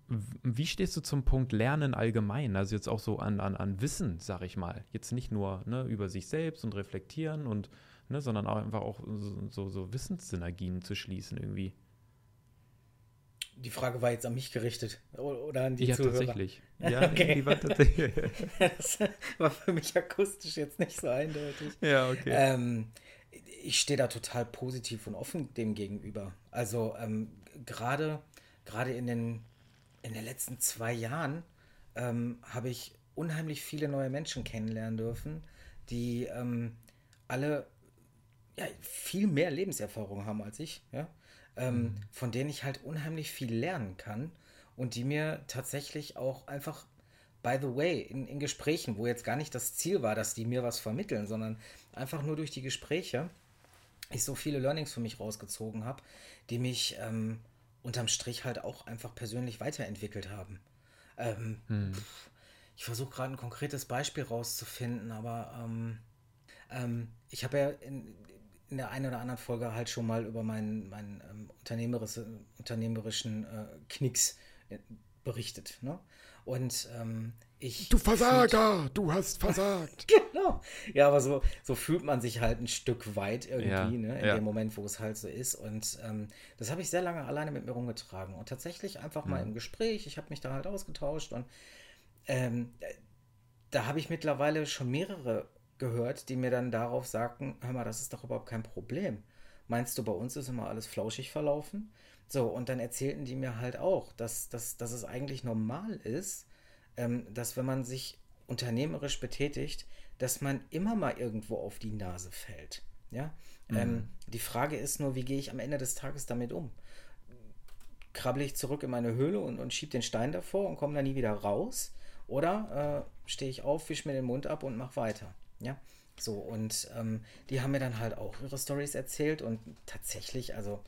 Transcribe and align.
wie 0.08 0.66
stehst 0.66 0.94
du 0.94 1.00
zum 1.00 1.22
Punkt 1.22 1.52
Lernen 1.52 1.94
allgemein? 1.94 2.54
Also 2.54 2.76
jetzt 2.76 2.86
auch 2.86 2.98
so 2.98 3.18
an, 3.18 3.40
an, 3.40 3.56
an 3.56 3.80
Wissen, 3.80 4.18
sag 4.18 4.42
ich 4.42 4.58
mal. 4.58 4.84
Jetzt 4.92 5.10
nicht 5.12 5.32
nur 5.32 5.62
ne, 5.64 5.84
über 5.84 6.10
sich 6.10 6.26
selbst 6.26 6.64
und 6.64 6.74
reflektieren 6.74 7.46
und, 7.46 7.70
ne, 8.10 8.20
sondern 8.20 8.46
auch 8.46 8.56
einfach 8.56 8.82
auch 8.82 9.00
so, 9.48 9.70
so, 9.70 9.90
Wissenssynergien 9.94 10.82
zu 10.82 10.94
schließen 10.94 11.38
irgendwie. 11.38 11.72
Die 13.56 13.70
Frage 13.70 14.02
war 14.02 14.10
jetzt 14.10 14.26
an 14.26 14.34
mich 14.34 14.52
gerichtet 14.52 15.00
oder 15.14 15.64
an 15.64 15.76
die 15.76 15.86
ja, 15.86 15.96
Zuhörer. 15.96 16.12
Tatsächlich. 16.12 16.62
Ja, 16.78 17.10
okay. 17.10 17.36
die 17.36 17.46
war 17.46 17.58
tatsächlich. 17.58 18.12
das 18.58 18.98
war 19.38 19.50
für 19.50 19.72
mich 19.72 19.96
akustisch 19.96 20.58
jetzt 20.58 20.78
nicht 20.78 21.00
so 21.00 21.08
eindeutig. 21.08 21.72
Ja, 21.80 22.10
okay. 22.10 22.30
Ähm, 22.32 22.88
ich 23.30 23.80
stehe 23.80 23.96
da 23.96 24.06
total 24.06 24.44
positiv 24.44 25.06
und 25.06 25.14
offen 25.14 25.52
dem 25.54 25.74
gegenüber. 25.74 26.32
Also 26.50 26.94
ähm, 26.98 27.30
gerade 27.66 28.22
gerade 28.64 28.92
in 28.92 29.06
den 29.06 29.40
in 30.02 30.14
den 30.14 30.24
letzten 30.24 30.60
zwei 30.60 30.92
Jahren 30.92 31.42
ähm, 31.94 32.38
habe 32.42 32.68
ich 32.68 32.94
unheimlich 33.14 33.62
viele 33.62 33.88
neue 33.88 34.10
Menschen 34.10 34.44
kennenlernen 34.44 34.96
dürfen, 34.96 35.42
die 35.90 36.24
ähm, 36.24 36.76
alle 37.26 37.66
ja, 38.58 38.66
viel 38.80 39.26
mehr 39.26 39.50
Lebenserfahrung 39.50 40.24
haben 40.24 40.42
als 40.42 40.60
ich, 40.60 40.82
ja? 40.92 41.08
Ähm, 41.56 41.82
mhm. 41.82 41.94
von 42.12 42.30
denen 42.30 42.50
ich 42.50 42.62
halt 42.62 42.84
unheimlich 42.84 43.32
viel 43.32 43.52
lernen 43.52 43.96
kann 43.96 44.30
und 44.76 44.94
die 44.94 45.02
mir 45.02 45.42
tatsächlich 45.48 46.16
auch 46.16 46.46
einfach, 46.46 46.86
by 47.42 47.58
the 47.60 47.74
way, 47.74 48.00
in, 48.00 48.28
in 48.28 48.38
Gesprächen, 48.38 48.96
wo 48.96 49.08
jetzt 49.08 49.24
gar 49.24 49.34
nicht 49.34 49.52
das 49.56 49.74
Ziel 49.74 50.00
war, 50.02 50.14
dass 50.14 50.34
die 50.34 50.44
mir 50.44 50.62
was 50.62 50.78
vermitteln, 50.78 51.26
sondern 51.26 51.58
einfach 51.98 52.22
nur 52.22 52.36
durch 52.36 52.50
die 52.50 52.62
Gespräche, 52.62 53.30
ich 54.10 54.24
so 54.24 54.34
viele 54.34 54.58
Learnings 54.58 54.92
für 54.92 55.00
mich 55.00 55.20
rausgezogen 55.20 55.84
habe, 55.84 56.02
die 56.50 56.58
mich 56.58 56.96
ähm, 57.00 57.40
unterm 57.82 58.08
Strich 58.08 58.44
halt 58.44 58.64
auch 58.64 58.86
einfach 58.86 59.14
persönlich 59.14 59.60
weiterentwickelt 59.60 60.30
haben. 60.30 60.60
Ähm, 61.16 61.60
hm. 61.66 61.92
Ich 62.76 62.84
versuche 62.84 63.10
gerade 63.10 63.34
ein 63.34 63.36
konkretes 63.36 63.84
Beispiel 63.84 64.22
rauszufinden, 64.22 65.10
aber 65.10 65.60
ähm, 65.62 65.98
ähm, 66.70 67.08
ich 67.30 67.44
habe 67.44 67.58
ja 67.58 67.68
in, 67.70 68.14
in, 68.70 68.76
der 68.76 68.90
einen 68.90 69.06
oder 69.06 69.18
anderen 69.18 69.38
Folge 69.38 69.74
halt 69.74 69.90
schon 69.90 70.06
mal 70.06 70.24
über 70.24 70.42
meinen, 70.42 70.88
meinen 70.88 71.22
ähm, 71.28 71.50
unternehmerischen, 71.58 72.46
unternehmerischen 72.58 73.44
äh, 73.44 73.66
Knicks 73.88 74.36
äh, 74.68 74.78
berichtet. 75.24 75.78
Ne? 75.82 75.98
Und 76.44 76.88
ähm, 76.94 77.32
ich. 77.60 77.88
Du 77.88 77.98
Versager! 77.98 78.90
Du 78.94 79.12
hast 79.12 79.40
versagt! 79.40 80.06
genau. 80.32 80.60
Ja, 80.94 81.08
aber 81.08 81.20
so, 81.20 81.42
so 81.62 81.74
fühlt 81.74 82.04
man 82.04 82.20
sich 82.20 82.40
halt 82.40 82.60
ein 82.60 82.68
Stück 82.68 83.16
weit 83.16 83.48
irgendwie, 83.48 83.68
ja, 83.68 83.90
ne, 83.90 84.18
in 84.20 84.26
ja. 84.26 84.34
dem 84.34 84.44
Moment, 84.44 84.76
wo 84.76 84.84
es 84.84 85.00
halt 85.00 85.16
so 85.16 85.28
ist. 85.28 85.54
Und 85.54 85.98
ähm, 86.04 86.28
das 86.56 86.70
habe 86.70 86.80
ich 86.80 86.90
sehr 86.90 87.02
lange 87.02 87.24
alleine 87.24 87.50
mit 87.50 87.66
mir 87.66 87.72
rumgetragen. 87.72 88.34
Und 88.34 88.48
tatsächlich 88.48 89.00
einfach 89.00 89.24
mal 89.24 89.40
mhm. 89.42 89.48
im 89.48 89.54
Gespräch, 89.54 90.06
ich 90.06 90.16
habe 90.16 90.28
mich 90.30 90.40
da 90.40 90.52
halt 90.52 90.66
ausgetauscht 90.66 91.32
und 91.32 91.46
ähm, 92.26 92.72
da 93.70 93.86
habe 93.86 93.98
ich 93.98 94.10
mittlerweile 94.10 94.66
schon 94.66 94.90
mehrere 94.90 95.48
gehört, 95.78 96.28
die 96.28 96.36
mir 96.36 96.50
dann 96.50 96.70
darauf 96.70 97.06
sagten: 97.06 97.56
Hör 97.60 97.72
mal, 97.72 97.84
das 97.84 98.00
ist 98.00 98.12
doch 98.12 98.24
überhaupt 98.24 98.48
kein 98.48 98.62
Problem. 98.62 99.22
Meinst 99.66 99.98
du, 99.98 100.02
bei 100.02 100.12
uns 100.12 100.36
ist 100.36 100.48
immer 100.48 100.68
alles 100.68 100.86
flauschig 100.86 101.30
verlaufen? 101.30 101.92
So, 102.26 102.46
und 102.46 102.68
dann 102.68 102.80
erzählten 102.80 103.24
die 103.24 103.36
mir 103.36 103.58
halt 103.60 103.78
auch, 103.78 104.12
dass, 104.12 104.48
dass, 104.48 104.76
dass 104.76 104.92
es 104.92 105.04
eigentlich 105.04 105.44
normal 105.44 105.92
ist, 106.04 106.46
dass 107.32 107.56
wenn 107.56 107.66
man 107.66 107.84
sich 107.84 108.18
unternehmerisch 108.46 109.20
betätigt, 109.20 109.86
dass 110.18 110.40
man 110.40 110.60
immer 110.70 110.96
mal 110.96 111.16
irgendwo 111.16 111.56
auf 111.56 111.78
die 111.78 111.92
Nase 111.92 112.30
fällt. 112.30 112.82
Ja? 113.10 113.32
Mhm. 113.68 113.76
Ähm, 113.76 114.08
die 114.26 114.38
Frage 114.38 114.76
ist 114.76 115.00
nur, 115.00 115.14
wie 115.14 115.24
gehe 115.24 115.38
ich 115.38 115.50
am 115.50 115.60
Ende 115.60 115.78
des 115.78 115.94
Tages 115.94 116.26
damit 116.26 116.52
um? 116.52 116.70
Krabbel 118.12 118.42
ich 118.42 118.56
zurück 118.56 118.82
in 118.82 118.90
meine 118.90 119.14
Höhle 119.14 119.38
und, 119.38 119.60
und 119.60 119.72
schiebe 119.72 119.92
den 119.92 120.02
Stein 120.02 120.32
davor 120.32 120.68
und 120.68 120.76
komme 120.76 120.94
da 120.94 121.02
nie 121.02 121.14
wieder 121.14 121.32
raus? 121.32 121.92
Oder 122.26 123.06
äh, 123.26 123.28
stehe 123.30 123.50
ich 123.50 123.62
auf, 123.62 123.88
wisch 123.88 124.04
mir 124.04 124.12
den 124.12 124.24
Mund 124.24 124.46
ab 124.46 124.62
und 124.62 124.76
mache 124.76 124.96
weiter? 124.96 125.34
Ja, 125.60 125.78
so 126.18 126.34
und 126.34 126.90
ähm, 126.96 127.22
die 127.50 127.60
haben 127.60 127.70
mir 127.70 127.80
dann 127.80 127.98
halt 127.98 128.18
auch 128.18 128.34
ihre 128.42 128.58
Stories 128.58 128.94
erzählt 128.94 129.40
und 129.40 129.60
tatsächlich, 129.86 130.54
also 130.54 130.80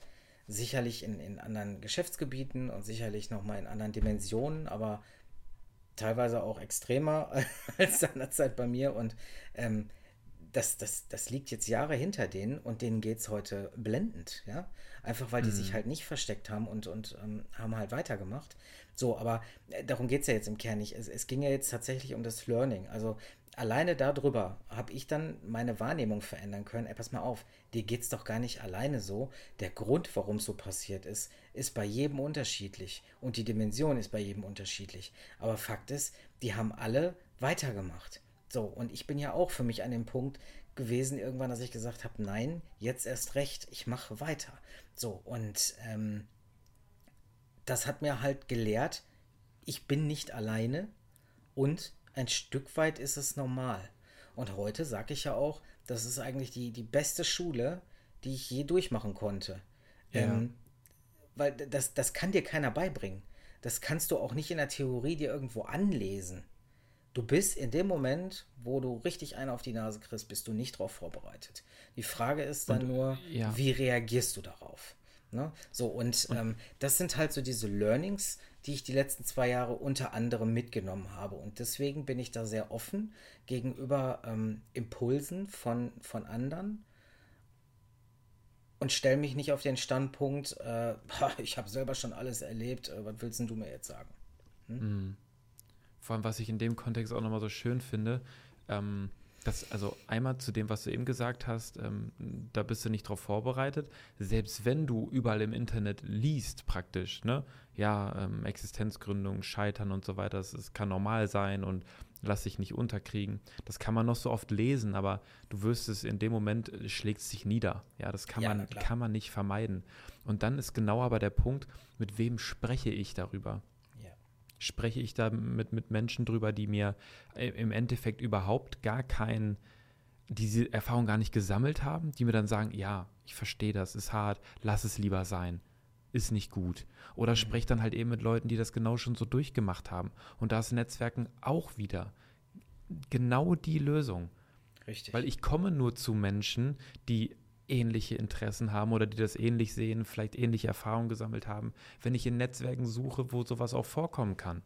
sicherlich 0.49 1.05
in, 1.05 1.20
in 1.20 1.38
anderen 1.38 1.81
Geschäftsgebieten 1.81 2.70
und 2.70 2.85
sicherlich 2.85 3.31
nochmal 3.31 3.59
in 3.59 3.66
anderen 3.66 3.92
Dimensionen, 3.92 4.66
aber 4.66 5.03
teilweise 6.01 6.43
auch 6.43 6.61
extremer 6.61 7.31
als 7.79 8.01
seinerzeit 8.01 8.57
bei 8.57 8.67
mir. 8.67 8.95
Und 8.95 9.17
ähm, 9.55 9.89
das, 10.53 10.77
das, 10.77 11.07
das 11.09 11.31
liegt 11.31 11.51
jetzt 11.51 11.69
Jahre 11.69 11.95
hinter 11.95 12.27
denen 12.27 12.59
und 12.59 12.83
denen 12.83 13.01
geht 13.01 13.19
es 13.19 13.29
heute 13.29 13.71
blendend, 13.77 14.43
ja. 14.47 14.69
Einfach 15.03 15.33
weil 15.33 15.43
die 15.43 15.51
mhm. 15.51 15.55
sich 15.55 15.73
halt 15.73 15.87
nicht 15.87 16.05
versteckt 16.05 16.51
haben 16.51 16.67
und, 16.67 16.87
und 16.87 17.17
ähm, 17.23 17.45
haben 17.53 17.77
halt 17.77 17.93
weitergemacht. 17.93 18.57
So, 18.95 19.17
aber 19.17 19.43
äh, 19.71 19.85
darum 19.85 20.09
geht 20.09 20.23
es 20.23 20.27
ja 20.27 20.35
jetzt 20.35 20.49
im 20.49 20.59
Kern 20.59 20.79
nicht. 20.79 20.95
Es, 20.97 21.09
es 21.09 21.27
ging 21.27 21.43
ja 21.43 21.51
jetzt 21.51 21.71
tatsächlich 21.71 22.15
um 22.15 22.23
das 22.23 22.47
Learning. 22.47 22.87
Also 22.89 23.17
alleine 23.57 23.97
darüber 23.97 24.59
habe 24.69 24.93
ich 24.93 25.07
dann 25.07 25.39
meine 25.47 25.81
Wahrnehmung 25.81 26.23
verändern 26.23 26.65
können. 26.65 26.87
Ey, 26.87 26.95
pass 26.95 27.13
mal 27.13 27.21
auf, 27.21 27.45
dir 27.75 27.83
geht 27.83 28.03
es 28.03 28.09
doch 28.09 28.25
gar 28.25 28.39
nicht 28.39 28.63
alleine 28.63 29.01
so. 29.01 29.31
Der 29.59 29.71
Grund, 29.71 30.15
warum 30.17 30.37
es 30.37 30.45
so 30.45 30.55
passiert 30.55 31.07
ist, 31.07 31.31
ist 31.53 31.75
bei 31.75 31.85
jedem 31.85 32.21
unterschiedlich. 32.21 33.03
Und 33.21 33.37
die 33.37 33.45
Dimension 33.45 33.97
ist 33.97 34.11
bei 34.11 34.21
jedem 34.21 34.45
unterschiedlich. 34.45 35.13
Aber 35.39 35.57
Fakt 35.57 35.91
ist, 35.91 36.15
die 36.43 36.55
haben 36.55 36.73
alle 36.73 37.17
weitergemacht. 37.39 38.21
So, 38.49 38.65
und 38.65 38.93
ich 38.93 39.07
bin 39.07 39.19
ja 39.19 39.33
auch 39.33 39.51
für 39.51 39.63
mich 39.63 39.83
an 39.83 39.91
dem 39.91 40.07
Punkt 40.07 40.41
gewesen, 40.75 41.19
irgendwann, 41.19 41.51
dass 41.51 41.61
ich 41.61 41.71
gesagt 41.71 42.05
habe, 42.05 42.23
nein, 42.23 42.63
jetzt 42.79 43.07
erst 43.07 43.35
recht, 43.35 43.69
ich 43.71 43.87
mache 43.87 44.21
weiter. 44.21 44.53
So, 44.95 45.21
und 45.25 45.75
ähm, 45.87 46.27
das 47.65 47.87
hat 47.87 48.03
mir 48.03 48.23
halt 48.23 48.49
gelehrt, 48.49 49.03
ich 49.65 49.87
bin 49.87 50.07
nicht 50.07 50.33
alleine 50.33 50.89
und 51.55 51.93
ein 52.14 52.29
Stück 52.29 52.77
weit 52.77 52.99
ist 52.99 53.16
es 53.16 53.37
normal. 53.37 53.88
Und 54.37 54.57
heute 54.57 54.85
sage 54.85 55.12
ich 55.14 55.25
ja 55.25 55.35
auch, 55.35 55.61
das 55.87 56.05
ist 56.05 56.18
eigentlich 56.18 56.51
die, 56.51 56.70
die 56.70 56.83
beste 56.83 57.25
Schule, 57.25 57.83
die 58.25 58.35
ich 58.35 58.51
je 58.51 58.64
durchmachen 58.64 59.14
konnte. 59.14 59.61
Ja. 60.12 60.23
Ähm, 60.23 60.55
weil 61.37 61.53
das, 61.53 61.94
das 61.94 62.12
kann 62.12 62.33
dir 62.33 62.44
keiner 62.44 62.70
beibringen. 62.70 63.23
Das 63.62 63.81
kannst 63.81 64.11
du 64.11 64.18
auch 64.18 64.35
nicht 64.35 64.51
in 64.51 64.57
der 64.57 64.68
Theorie 64.68 65.16
dir 65.16 65.31
irgendwo 65.31 65.62
anlesen. 65.62 66.44
Du 67.12 67.23
bist 67.23 67.57
in 67.57 67.70
dem 67.70 67.87
Moment, 67.87 68.46
wo 68.62 68.81
du 68.81 68.99
richtig 68.99 69.37
einen 69.37 69.51
auf 69.51 69.62
die 69.62 69.73
Nase 69.73 70.01
kriegst, 70.01 70.29
bist 70.29 70.46
du 70.46 70.53
nicht 70.53 70.77
darauf 70.77 70.92
vorbereitet. 70.92 71.64
Die 71.96 72.03
Frage 72.03 72.42
ist 72.42 72.68
dann 72.68 72.83
und, 72.83 72.88
nur, 72.88 73.18
ja. 73.29 73.57
wie 73.57 73.73
reagierst 73.73 74.37
du 74.37 74.42
darauf? 74.42 74.94
Ne? 75.33 75.53
So, 75.73 75.87
und, 75.88 76.27
und 76.27 76.37
ähm, 76.37 76.57
das 76.79 76.99
sind 76.99 77.16
halt 77.16 77.33
so 77.33 77.42
diese 77.42 77.68
Learnings, 77.68 78.38
die 78.66 78.75
ich 78.75 78.83
die 78.83 78.92
letzten 78.92 79.25
zwei 79.25 79.49
Jahre 79.49 79.75
unter 79.75 80.12
anderem 80.12 80.53
mitgenommen 80.53 81.14
habe. 81.14 81.37
Und 81.37 81.59
deswegen 81.59 82.05
bin 82.05 82.18
ich 82.18 82.31
da 82.31 82.44
sehr 82.44 82.70
offen 82.70 83.12
gegenüber 83.46 84.23
ähm, 84.25 84.62
Impulsen 84.73 85.46
von, 85.46 85.92
von 86.01 86.27
anderen 86.27 86.85
und 88.81 88.92
stelle 88.92 89.18
mich 89.18 89.35
nicht 89.37 89.53
auf 89.53 89.62
den 89.62 89.77
Standpunkt, 89.77 90.57
äh, 90.61 90.94
ich 91.38 91.59
habe 91.59 91.68
selber 91.68 91.94
schon 91.94 92.12
alles 92.12 92.42
erlebt, 92.42 92.88
äh, 92.88 93.05
was 93.05 93.14
willst 93.18 93.40
du 93.40 93.55
mir 93.55 93.70
jetzt 93.70 93.88
sagen? 93.88 94.11
Hm? 94.66 94.79
Mhm. 94.79 95.16
Vor 96.01 96.16
allem, 96.16 96.25
was 96.25 96.40
ich 96.40 96.49
in 96.49 96.59
dem 96.59 96.77
Kontext 96.77 97.12
auch 97.12 97.20
nochmal 97.20 97.40
so 97.40 97.51
schön 97.51 97.81
finde, 97.81 98.23
ähm, 98.68 99.11
das, 99.44 99.70
also 99.72 99.96
einmal 100.07 100.38
zu 100.38 100.53
dem, 100.53 100.68
was 100.68 100.85
du 100.85 100.90
eben 100.90 101.05
gesagt 101.05 101.46
hast, 101.46 101.79
ähm, 101.79 102.12
da 102.53 102.62
bist 102.62 102.85
du 102.85 102.90
nicht 102.90 103.05
drauf 103.05 103.20
vorbereitet. 103.20 103.90
Selbst 104.18 104.64
wenn 104.64 104.87
du 104.87 105.09
überall 105.11 105.40
im 105.40 105.53
Internet 105.53 106.03
liest, 106.03 106.66
praktisch, 106.66 107.24
ne, 107.24 107.44
ja, 107.74 108.14
ähm, 108.18 108.44
Existenzgründung, 108.44 109.42
Scheitern 109.42 109.92
und 109.92 110.05
so 110.05 110.16
weiter, 110.16 110.38
das, 110.38 110.72
kann 110.74 110.90
normal 110.90 111.29
sein 111.29 111.64
und 111.64 111.85
lass 112.20 112.42
dich 112.42 112.59
nicht 112.59 112.74
unterkriegen. 112.74 113.40
Das 113.64 113.79
kann 113.79 113.94
man 113.94 114.05
noch 114.05 114.16
so 114.16 114.31
oft 114.31 114.50
lesen, 114.50 114.94
aber 114.94 115.22
du 115.48 115.62
wirst 115.62 115.88
es 115.88 116.05
in 116.05 116.18
dem 116.18 116.33
Moment, 116.33 116.68
äh, 116.68 116.88
schlägt 116.90 117.22
sich 117.22 117.46
nieder. 117.46 117.83
Ja, 117.98 118.12
das 118.12 118.26
kann, 118.26 118.42
ja, 118.42 118.50
man, 118.50 118.68
kann 118.68 118.98
man 118.98 119.12
nicht 119.12 119.31
vermeiden. 119.31 119.85
Und 120.24 120.42
dann 120.42 120.59
ist 120.59 120.74
genau 120.74 121.03
aber 121.03 121.18
der 121.18 121.31
Punkt, 121.31 121.66
mit 121.98 122.18
wem 122.18 122.38
spreche 122.38 122.90
ich 122.90 123.14
darüber? 123.14 123.62
Spreche 124.61 125.01
ich 125.01 125.14
da 125.14 125.31
mit, 125.31 125.73
mit 125.73 125.90
Menschen 125.90 126.25
drüber, 126.25 126.53
die 126.53 126.68
mir 126.68 126.94
äh, 127.35 127.49
im 127.49 127.73
Endeffekt 127.73 128.20
überhaupt 128.20 128.83
gar 128.83 129.03
kein, 129.03 129.57
diese 130.29 130.73
Erfahrung 130.73 131.07
gar 131.07 131.18
nicht 131.18 131.33
gesammelt 131.33 131.83
haben, 131.83 132.12
die 132.12 132.27
mir 132.27 132.33
dann 132.33 132.46
sagen, 132.46 132.70
ja, 132.73 133.09
ich 133.25 133.35
verstehe 133.35 133.73
das, 133.73 133.96
ist 133.96 134.12
hart, 134.12 134.40
lass 134.62 134.85
es 134.85 134.99
lieber 134.99 135.25
sein, 135.25 135.61
ist 136.12 136.31
nicht 136.31 136.51
gut. 136.51 136.87
Oder 137.16 137.33
mhm. 137.33 137.37
spreche 137.37 137.66
dann 137.66 137.83
halt 137.83 137.94
eben 137.94 138.11
mit 138.11 138.20
Leuten, 138.23 138.49
die 138.49 138.57
das 138.57 138.73
genau 138.73 138.99
schon 138.99 139.14
so 139.14 139.25
durchgemacht 139.25 139.90
haben. 139.90 140.12
Und 140.38 140.53
da 140.53 140.59
ist 140.59 140.73
Netzwerken 140.73 141.29
auch 141.40 141.79
wieder 141.79 142.12
genau 143.09 143.55
die 143.55 143.79
Lösung. 143.79 144.29
Richtig. 144.87 145.14
Weil 145.14 145.25
ich 145.25 145.40
komme 145.40 145.70
nur 145.70 145.94
zu 145.94 146.12
Menschen, 146.12 146.77
die 147.09 147.35
ähnliche 147.71 148.17
Interessen 148.17 148.73
haben 148.73 148.93
oder 148.93 149.07
die 149.07 149.17
das 149.17 149.37
ähnlich 149.37 149.75
sehen, 149.75 150.05
vielleicht 150.05 150.39
ähnliche 150.39 150.69
Erfahrungen 150.69 151.09
gesammelt 151.09 151.47
haben, 151.47 151.73
wenn 152.03 152.15
ich 152.15 152.27
in 152.27 152.37
Netzwerken 152.37 152.87
suche, 152.87 153.33
wo 153.33 153.43
sowas 153.43 153.75
auch 153.75 153.87
vorkommen 153.87 154.37
kann. 154.37 154.63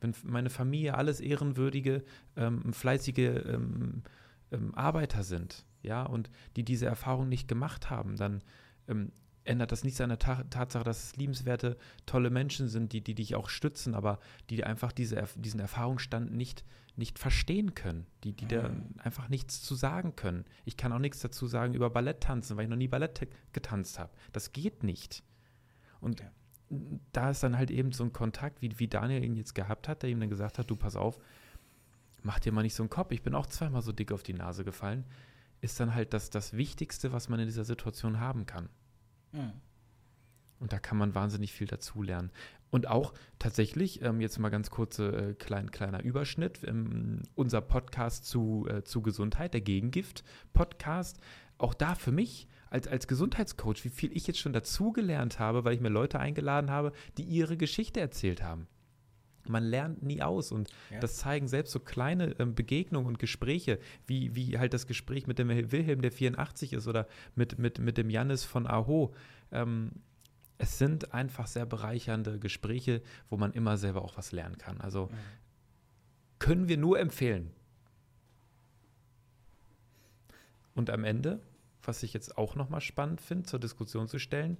Wenn 0.00 0.14
meine 0.24 0.50
Familie 0.50 0.96
alles 0.96 1.20
ehrenwürdige, 1.20 2.04
ähm, 2.36 2.72
fleißige 2.72 3.18
ähm, 3.18 4.02
ähm, 4.50 4.74
Arbeiter 4.74 5.22
sind, 5.22 5.64
ja, 5.82 6.02
und 6.02 6.30
die 6.56 6.64
diese 6.64 6.86
Erfahrung 6.86 7.28
nicht 7.28 7.48
gemacht 7.48 7.90
haben, 7.90 8.16
dann 8.16 8.42
ähm, 8.88 9.12
ändert 9.44 9.72
das 9.72 9.84
nichts 9.84 10.00
an 10.00 10.08
der 10.08 10.18
Ta 10.18 10.42
Tatsache, 10.44 10.84
dass 10.84 11.04
es 11.04 11.16
liebenswerte, 11.16 11.76
tolle 12.06 12.30
Menschen 12.30 12.68
sind, 12.68 12.92
die, 12.92 13.02
die 13.02 13.14
dich 13.14 13.34
auch 13.34 13.48
stützen, 13.48 13.94
aber 13.94 14.18
die 14.50 14.64
einfach 14.64 14.92
diese, 14.92 15.22
diesen 15.36 15.60
Erfahrungsstand 15.60 16.32
nicht, 16.32 16.64
nicht 16.96 17.18
verstehen 17.18 17.74
können, 17.74 18.06
die, 18.22 18.32
die 18.32 18.46
da 18.46 18.68
mhm. 18.68 18.94
einfach 18.98 19.28
nichts 19.28 19.62
zu 19.62 19.74
sagen 19.74 20.14
können. 20.14 20.44
Ich 20.64 20.76
kann 20.76 20.92
auch 20.92 20.98
nichts 20.98 21.20
dazu 21.20 21.46
sagen 21.46 21.74
über 21.74 21.90
Ballett 21.90 22.20
tanzen, 22.22 22.56
weil 22.56 22.64
ich 22.64 22.70
noch 22.70 22.76
nie 22.76 22.88
Ballett 22.88 23.28
getanzt 23.52 23.98
habe. 23.98 24.12
Das 24.32 24.52
geht 24.52 24.84
nicht. 24.84 25.24
Und 26.00 26.20
ja. 26.20 26.30
da 27.12 27.30
ist 27.30 27.42
dann 27.42 27.56
halt 27.56 27.70
eben 27.70 27.92
so 27.92 28.04
ein 28.04 28.12
Kontakt, 28.12 28.62
wie, 28.62 28.78
wie 28.78 28.88
Daniel 28.88 29.24
ihn 29.24 29.36
jetzt 29.36 29.54
gehabt 29.54 29.88
hat, 29.88 30.02
der 30.02 30.10
ihm 30.10 30.20
dann 30.20 30.30
gesagt 30.30 30.58
hat, 30.58 30.70
du 30.70 30.76
pass 30.76 30.94
auf, 30.94 31.18
mach 32.22 32.38
dir 32.38 32.52
mal 32.52 32.62
nicht 32.62 32.74
so 32.74 32.82
einen 32.82 32.90
Kopf, 32.90 33.10
ich 33.10 33.22
bin 33.22 33.34
auch 33.34 33.46
zweimal 33.46 33.82
so 33.82 33.92
dick 33.92 34.12
auf 34.12 34.22
die 34.22 34.34
Nase 34.34 34.64
gefallen, 34.64 35.04
ist 35.60 35.80
dann 35.80 35.94
halt 35.94 36.12
das, 36.14 36.30
das 36.30 36.52
Wichtigste, 36.52 37.12
was 37.12 37.28
man 37.28 37.40
in 37.40 37.46
dieser 37.46 37.64
Situation 37.64 38.20
haben 38.20 38.46
kann. 38.46 38.68
Mhm. 39.32 39.52
Und 40.64 40.72
da 40.72 40.78
kann 40.78 40.96
man 40.96 41.14
wahnsinnig 41.14 41.52
viel 41.52 41.66
dazulernen. 41.66 42.32
Und 42.70 42.88
auch 42.88 43.12
tatsächlich, 43.38 44.00
ähm, 44.00 44.22
jetzt 44.22 44.38
mal 44.38 44.48
ganz 44.48 44.70
kurze, 44.70 45.08
äh, 45.12 45.34
klein, 45.34 45.70
kleiner 45.70 46.02
Überschnitt, 46.02 46.60
ähm, 46.64 47.20
unser 47.34 47.60
Podcast 47.60 48.24
zu, 48.24 48.66
äh, 48.70 48.82
zu 48.82 49.02
Gesundheit, 49.02 49.52
der 49.52 49.60
Gegengift-Podcast, 49.60 51.20
auch 51.58 51.74
da 51.74 51.94
für 51.94 52.12
mich 52.12 52.48
als, 52.70 52.88
als 52.88 53.06
Gesundheitscoach, 53.08 53.84
wie 53.84 53.90
viel 53.90 54.16
ich 54.16 54.26
jetzt 54.26 54.38
schon 54.38 54.54
dazugelernt 54.54 55.38
habe, 55.38 55.66
weil 55.66 55.74
ich 55.74 55.82
mir 55.82 55.90
Leute 55.90 56.18
eingeladen 56.18 56.70
habe, 56.70 56.92
die 57.18 57.24
ihre 57.24 57.58
Geschichte 57.58 58.00
erzählt 58.00 58.42
haben. 58.42 58.66
Man 59.46 59.64
lernt 59.64 60.02
nie 60.02 60.22
aus 60.22 60.50
und 60.50 60.70
ja. 60.90 60.98
das 60.98 61.18
zeigen 61.18 61.46
selbst 61.46 61.72
so 61.72 61.78
kleine 61.78 62.34
ähm, 62.38 62.54
Begegnungen 62.54 63.06
und 63.06 63.18
Gespräche, 63.18 63.80
wie, 64.06 64.34
wie 64.34 64.58
halt 64.58 64.72
das 64.72 64.86
Gespräch 64.86 65.26
mit 65.26 65.38
dem 65.38 65.50
Wilhelm, 65.50 66.00
der 66.00 66.10
84 66.10 66.72
ist, 66.72 66.88
oder 66.88 67.06
mit, 67.34 67.58
mit, 67.58 67.78
mit 67.80 67.98
dem 67.98 68.08
Jannis 68.08 68.44
von 68.44 68.66
Aho. 68.66 69.12
Ähm, 69.52 69.90
es 70.64 70.78
sind 70.78 71.12
einfach 71.12 71.46
sehr 71.46 71.66
bereichernde 71.66 72.38
Gespräche, 72.38 73.02
wo 73.28 73.36
man 73.36 73.52
immer 73.52 73.76
selber 73.76 74.00
auch 74.02 74.16
was 74.16 74.32
lernen 74.32 74.56
kann. 74.56 74.80
Also 74.80 75.06
mhm. 75.06 75.18
können 76.38 76.68
wir 76.68 76.78
nur 76.78 76.98
empfehlen. 76.98 77.50
Und 80.74 80.88
am 80.88 81.04
Ende, 81.04 81.42
was 81.82 82.02
ich 82.02 82.14
jetzt 82.14 82.38
auch 82.38 82.54
nochmal 82.54 82.80
spannend 82.80 83.20
finde, 83.20 83.44
zur 83.44 83.60
Diskussion 83.60 84.08
zu 84.08 84.18
stellen, 84.18 84.56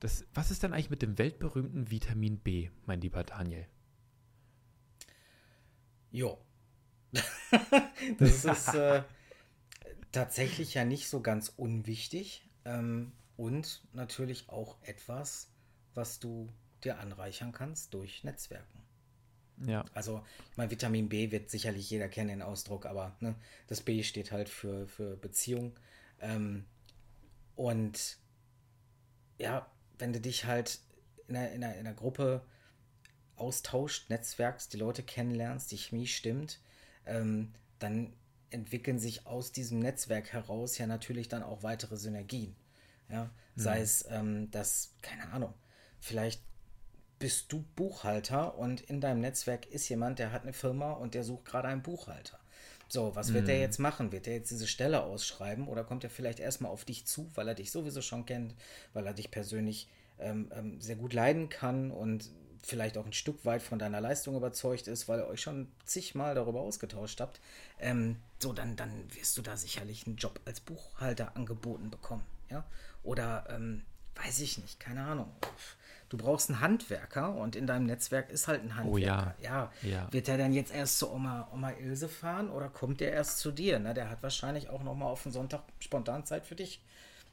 das, 0.00 0.26
was 0.34 0.50
ist 0.50 0.64
denn 0.64 0.72
eigentlich 0.72 0.90
mit 0.90 1.00
dem 1.00 1.16
weltberühmten 1.16 1.92
Vitamin 1.92 2.38
B, 2.38 2.70
mein 2.84 3.00
lieber 3.00 3.22
Daniel? 3.22 3.68
Jo. 6.10 6.38
das 8.18 8.44
ist 8.44 8.74
äh, 8.74 9.04
tatsächlich 10.10 10.74
ja 10.74 10.84
nicht 10.84 11.08
so 11.08 11.20
ganz 11.20 11.52
unwichtig. 11.56 12.48
Ähm, 12.64 13.12
und 13.36 13.82
natürlich 13.92 14.48
auch 14.48 14.76
etwas, 14.82 15.48
was 15.94 16.18
du 16.18 16.48
dir 16.82 16.98
anreichern 16.98 17.52
kannst 17.52 17.94
durch 17.94 18.24
Netzwerken. 18.24 18.82
Ja. 19.66 19.84
Also, 19.94 20.22
ich 20.50 20.56
meine, 20.56 20.70
Vitamin 20.70 21.08
B 21.08 21.30
wird 21.30 21.50
sicherlich 21.50 21.88
jeder 21.88 22.08
kennen, 22.08 22.28
den 22.28 22.42
Ausdruck, 22.42 22.86
aber 22.86 23.16
ne, 23.20 23.34
das 23.68 23.80
B 23.80 24.02
steht 24.02 24.32
halt 24.32 24.48
für, 24.48 24.86
für 24.88 25.16
Beziehung. 25.16 25.78
Ähm, 26.20 26.64
und 27.54 28.18
ja, 29.38 29.70
wenn 29.98 30.12
du 30.12 30.20
dich 30.20 30.44
halt 30.44 30.80
in 31.28 31.36
einer, 31.36 31.52
in 31.52 31.64
einer, 31.64 31.74
in 31.74 31.86
einer 31.86 31.94
Gruppe 31.94 32.44
austauscht, 33.36 34.10
netzwerkst, 34.10 34.72
die 34.72 34.76
Leute 34.76 35.02
kennenlernst, 35.02 35.70
die 35.70 35.78
Chemie 35.78 36.06
stimmt, 36.06 36.60
ähm, 37.06 37.52
dann 37.78 38.12
entwickeln 38.50 38.98
sich 38.98 39.26
aus 39.26 39.52
diesem 39.52 39.80
Netzwerk 39.80 40.32
heraus 40.32 40.78
ja 40.78 40.86
natürlich 40.86 41.28
dann 41.28 41.42
auch 41.42 41.62
weitere 41.62 41.96
Synergien. 41.96 42.54
Ja, 43.08 43.30
sei 43.56 43.76
mhm. 43.76 43.82
es, 43.82 44.04
ähm, 44.08 44.50
dass, 44.50 44.94
keine 45.02 45.30
Ahnung, 45.32 45.54
vielleicht 46.00 46.42
bist 47.18 47.52
du 47.52 47.64
Buchhalter 47.76 48.58
und 48.58 48.80
in 48.82 49.00
deinem 49.00 49.20
Netzwerk 49.20 49.66
ist 49.66 49.88
jemand, 49.88 50.18
der 50.18 50.32
hat 50.32 50.42
eine 50.42 50.52
Firma 50.52 50.92
und 50.92 51.14
der 51.14 51.24
sucht 51.24 51.44
gerade 51.44 51.68
einen 51.68 51.82
Buchhalter. 51.82 52.38
So, 52.88 53.16
was 53.16 53.32
wird 53.32 53.44
mhm. 53.44 53.48
der 53.48 53.60
jetzt 53.60 53.78
machen? 53.78 54.12
Wird 54.12 54.26
der 54.26 54.34
jetzt 54.34 54.50
diese 54.50 54.66
Stelle 54.66 55.02
ausschreiben 55.02 55.68
oder 55.68 55.84
kommt 55.84 56.04
er 56.04 56.10
vielleicht 56.10 56.38
erstmal 56.38 56.70
auf 56.70 56.84
dich 56.84 57.06
zu, 57.06 57.30
weil 57.34 57.48
er 57.48 57.54
dich 57.54 57.70
sowieso 57.70 58.02
schon 58.02 58.26
kennt, 58.26 58.54
weil 58.92 59.06
er 59.06 59.14
dich 59.14 59.30
persönlich 59.30 59.88
ähm, 60.18 60.50
ähm, 60.54 60.80
sehr 60.80 60.96
gut 60.96 61.12
leiden 61.12 61.48
kann 61.48 61.90
und 61.90 62.30
vielleicht 62.62 62.96
auch 62.96 63.04
ein 63.04 63.12
Stück 63.12 63.44
weit 63.44 63.62
von 63.62 63.78
deiner 63.78 64.00
Leistung 64.00 64.36
überzeugt 64.36 64.88
ist, 64.88 65.08
weil 65.08 65.20
ihr 65.20 65.26
euch 65.26 65.40
schon 65.40 65.68
zigmal 65.84 66.34
darüber 66.34 66.60
ausgetauscht 66.60 67.20
habt, 67.20 67.40
ähm, 67.78 68.16
so 68.38 68.52
dann, 68.52 68.76
dann 68.76 68.90
wirst 69.14 69.36
du 69.36 69.42
da 69.42 69.56
sicherlich 69.56 70.06
einen 70.06 70.16
Job 70.16 70.40
als 70.44 70.60
Buchhalter 70.60 71.36
angeboten 71.36 71.90
bekommen. 71.90 72.24
Ja? 72.50 72.64
Oder 73.02 73.46
ähm, 73.50 73.82
weiß 74.16 74.40
ich 74.40 74.58
nicht, 74.58 74.80
keine 74.80 75.04
Ahnung. 75.04 75.30
Du 76.08 76.16
brauchst 76.16 76.50
einen 76.50 76.60
Handwerker 76.60 77.34
und 77.34 77.56
in 77.56 77.66
deinem 77.66 77.86
Netzwerk 77.86 78.30
ist 78.30 78.46
halt 78.46 78.62
ein 78.62 78.76
Handwerker. 78.76 78.94
Oh 78.94 78.98
ja. 78.98 79.34
ja. 79.42 79.72
ja. 79.82 80.12
Wird 80.12 80.28
er 80.28 80.38
dann 80.38 80.52
jetzt 80.52 80.72
erst 80.72 80.98
zu 80.98 81.10
Oma, 81.10 81.48
Oma 81.52 81.72
Ilse 81.72 82.08
fahren 82.08 82.50
oder 82.50 82.68
kommt 82.68 83.00
der 83.00 83.12
erst 83.12 83.38
zu 83.38 83.50
dir? 83.50 83.78
Na, 83.78 83.94
der 83.94 84.10
hat 84.10 84.22
wahrscheinlich 84.22 84.68
auch 84.68 84.82
noch 84.82 84.94
mal 84.94 85.06
auf 85.06 85.22
den 85.22 85.32
Sonntag 85.32 85.62
spontan 85.80 86.24
Zeit 86.24 86.46
für 86.46 86.54
dich. 86.54 86.82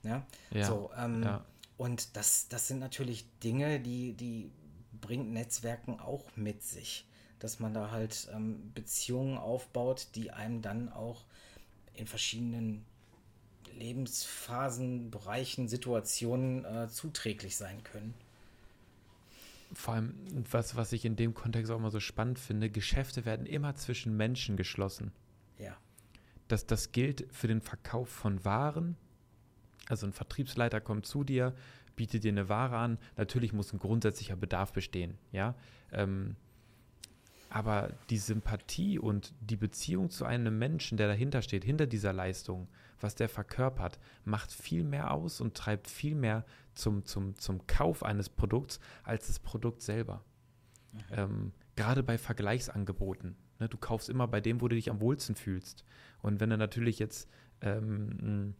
Ja. 0.04 0.26
ja. 0.50 0.65
So, 0.65 0.89
ähm, 0.97 1.24
ja. 1.24 1.45
Und 1.78 2.15
das, 2.15 2.47
das 2.47 2.67
sind 2.67 2.80
natürlich 2.80 3.26
Dinge, 3.39 3.80
die, 3.80 4.13
die 4.13 4.52
bringt 5.00 5.32
Netzwerken 5.32 6.00
auch 6.00 6.26
mit 6.36 6.63
sich. 6.63 7.08
Dass 7.39 7.60
man 7.60 7.74
da 7.74 7.89
halt 7.91 8.30
ähm, 8.34 8.71
Beziehungen 8.74 9.38
aufbaut, 9.38 10.10
die 10.15 10.32
einem 10.32 10.62
dann 10.62 10.89
auch 10.89 11.26
in 11.93 12.06
verschiedenen 12.06 12.86
Lebensphasen, 13.77 15.12
Bereichen, 15.12 15.67
Situationen 15.67 16.65
äh, 16.65 16.88
zuträglich 16.89 17.55
sein 17.57 17.84
können. 17.84 18.13
Vor 19.73 19.93
allem, 19.93 20.13
was, 20.49 20.75
was 20.75 20.91
ich 20.91 21.05
in 21.05 21.15
dem 21.15 21.34
Kontext 21.34 21.71
auch 21.71 21.77
immer 21.77 21.91
so 21.91 21.99
spannend 21.99 22.39
finde, 22.39 22.69
Geschäfte 22.69 23.25
werden 23.25 23.45
immer 23.45 23.75
zwischen 23.75 24.17
Menschen 24.17 24.57
geschlossen. 24.57 25.12
Ja. 25.57 25.77
Das, 26.47 26.65
das 26.65 26.91
gilt 26.91 27.25
für 27.31 27.47
den 27.47 27.62
Verkauf 27.62 28.10
von 28.10 28.43
Waren. 28.43 28.97
Also 29.88 30.07
ein 30.07 30.13
Vertriebsleiter 30.13 30.81
kommt 30.81 31.05
zu 31.05 31.23
dir, 31.23 31.53
bietet 31.95 32.23
dir 32.25 32.31
eine 32.31 32.49
Ware 32.49 32.77
an. 32.77 32.97
Natürlich 33.15 33.53
muss 33.53 33.71
ein 33.71 33.79
grundsätzlicher 33.79 34.36
Bedarf 34.36 34.73
bestehen, 34.73 35.17
ja. 35.31 35.55
Ähm, 35.93 36.36
aber 37.49 37.91
die 38.10 38.17
Sympathie 38.17 38.97
und 38.97 39.34
die 39.41 39.57
Beziehung 39.57 40.10
zu 40.10 40.23
einem 40.23 40.57
Menschen, 40.57 40.97
der 40.97 41.07
dahinter 41.07 41.41
steht, 41.41 41.65
hinter 41.65 41.86
dieser 41.86 42.13
Leistung, 42.13 42.69
was 43.04 43.16
der 43.16 43.30
verkörpert, 43.30 44.00
macht 44.24 44.52
viel 44.52 44.84
mehr 44.84 45.12
aus 45.12 45.42
und 45.42 45.56
treibt 45.56 45.88
viel 45.88 46.16
mehr 46.16 46.46
zum, 46.74 47.06
zum, 47.06 47.38
zum 47.38 47.66
Kauf 47.68 48.04
eines 48.04 48.30
Produkts 48.30 48.80
als 49.04 49.28
das 49.28 49.40
Produkt 49.40 49.82
selber. 49.82 50.24
Mhm. 50.94 51.00
Ähm, 51.12 51.52
gerade 51.76 52.04
bei 52.04 52.18
Vergleichsangeboten. 52.18 53.36
Ne, 53.60 53.70
du 53.70 53.78
kaufst 53.78 54.10
immer 54.10 54.28
bei 54.28 54.42
dem, 54.42 54.62
wo 54.62 54.68
du 54.68 54.76
dich 54.76 54.90
am 54.90 55.02
wohlsten 55.02 55.36
fühlst. 55.36 55.84
Und 56.22 56.40
wenn 56.40 56.50
du 56.50 56.58
natürlich 56.58 57.00
jetzt 57.00 57.30
ähm, 57.62 58.56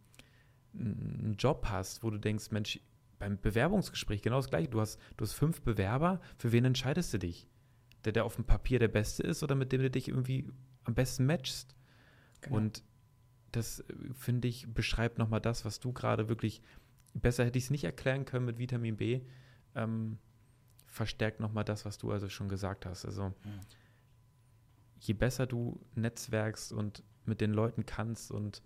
einen 0.74 1.36
Job 1.38 1.66
hast, 1.68 2.02
wo 2.02 2.10
du 2.10 2.18
denkst, 2.18 2.50
Mensch, 2.50 2.80
beim 3.22 3.38
Bewerbungsgespräch 3.40 4.20
genau 4.20 4.38
das 4.38 4.50
gleiche. 4.50 4.68
Du 4.68 4.80
hast, 4.80 4.98
du 5.16 5.24
hast 5.24 5.34
fünf 5.34 5.62
Bewerber, 5.62 6.20
für 6.38 6.50
wen 6.50 6.64
entscheidest 6.64 7.14
du 7.14 7.18
dich? 7.18 7.48
Der, 8.04 8.12
der 8.12 8.24
auf 8.24 8.34
dem 8.34 8.44
Papier 8.44 8.80
der 8.80 8.88
Beste 8.88 9.22
ist 9.22 9.44
oder 9.44 9.54
mit 9.54 9.70
dem 9.70 9.80
du 9.80 9.90
dich 9.90 10.08
irgendwie 10.08 10.48
am 10.82 10.94
besten 10.94 11.24
matchst? 11.24 11.76
Genau. 12.40 12.56
Und 12.56 12.82
das, 13.52 13.80
äh, 13.80 13.84
finde 14.14 14.48
ich, 14.48 14.72
beschreibt 14.72 15.18
nochmal 15.18 15.40
das, 15.40 15.64
was 15.64 15.80
du 15.80 15.92
gerade 15.92 16.28
wirklich, 16.28 16.62
besser 17.14 17.44
hätte 17.44 17.58
ich 17.58 17.64
es 17.64 17.70
nicht 17.70 17.84
erklären 17.84 18.24
können 18.24 18.46
mit 18.46 18.58
Vitamin 18.58 18.96
B, 18.96 19.20
ähm, 19.74 20.18
verstärkt 20.86 21.40
nochmal 21.40 21.64
das, 21.64 21.84
was 21.84 21.98
du 21.98 22.10
also 22.10 22.28
schon 22.28 22.48
gesagt 22.48 22.84
hast. 22.84 23.04
Also 23.04 23.28
mhm. 23.28 23.60
je 25.00 25.14
besser 25.14 25.46
du 25.46 25.80
netzwerkst 25.94 26.72
und 26.72 27.02
mit 27.24 27.40
den 27.40 27.52
Leuten 27.52 27.86
kannst 27.86 28.30
und 28.30 28.62